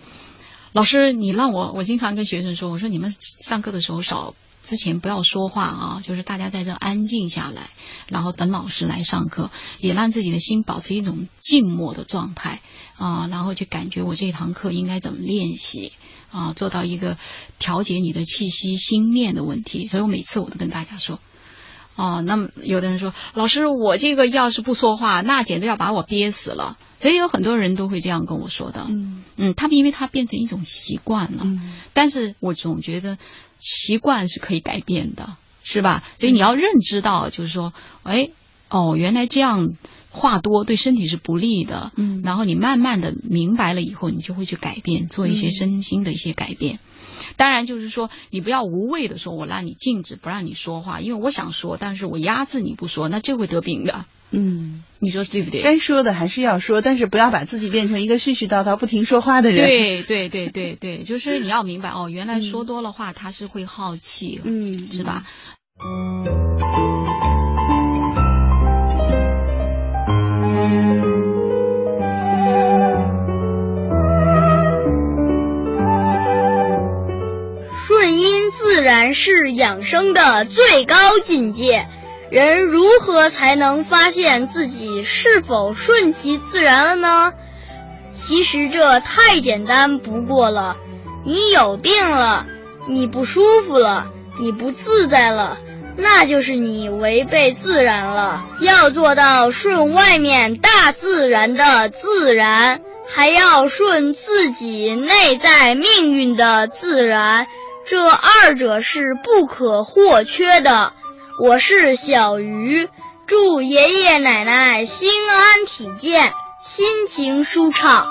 [0.74, 1.72] 老师，你让我……
[1.72, 4.34] 我经常跟学生说，我说你们上课的时候少
[4.70, 7.70] 之前不要说话啊，就是大家在这安静下来，
[8.06, 9.50] 然后等老师来上课，
[9.80, 12.60] 也让自己的心保持一种静默的状态
[12.96, 15.92] 啊，然后去感觉我这堂课应该怎么练习。”
[16.30, 17.18] 啊，做到一个
[17.58, 21.18] 调节你的气息、心念的问题，所以我每次我都跟大家说，
[22.00, 26.78] 哦，那么有的人说，老师，我这个要是不说话，那简直要把我憋死了。
[27.00, 31.46] 所以有很多人都会这样跟我说的，嗯嗯，他们因为他变成一种习惯了，
[31.92, 33.18] 但是我总觉得
[33.58, 36.02] 习惯是可以改变的，是吧？
[36.18, 37.72] 所以你要认知到，就是说，
[38.02, 38.30] 哎，
[38.70, 39.68] 哦，原来这样。
[40.12, 46.80] 话多对身体是不利的，嗯，然后你慢慢的明白了以后，你就会去改变，做一些身心的一些改变。
[47.40, 54.04] 当然，就是说你不要无谓的说，我让你禁止，不让你说话，因为我想说，但是我压制你不说，那就会得病的。
[54.30, 55.62] 嗯，你说对不对？
[55.62, 59.66] 该说的还是要说，但是不要把自己变成一个絮絮叨叨、不停说话的人。
[59.66, 65.24] 对对对对对，就是你要明白哦，原来说多了话，他是会耗气，嗯，是吧？
[65.80, 66.89] 顺
[78.80, 81.86] 自然是养生的最高境界。
[82.30, 87.32] 人如何才能发现自己是否顺其自然了呢？
[88.16, 90.78] 其实这太简单不过了。
[91.26, 92.46] 你有病了，
[92.88, 94.06] 你不舒服了，
[94.40, 95.58] 你不自在了。
[95.98, 98.46] 那就是你违背自然了。
[98.62, 107.46] 要做到顺外面大自然的自然，还要顺自己内在命运的自然，
[107.86, 110.92] 这二者是不可或缺的。
[111.38, 112.88] 我是小鱼，
[113.26, 118.06] 祝爷爷奶奶心安体健，心情舒畅。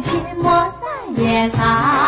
[0.00, 2.07] 寂寞在夜航。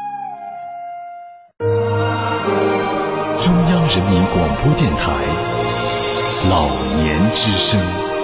[4.31, 5.11] 广播电台。
[6.49, 6.69] 老
[7.03, 8.20] 年之声。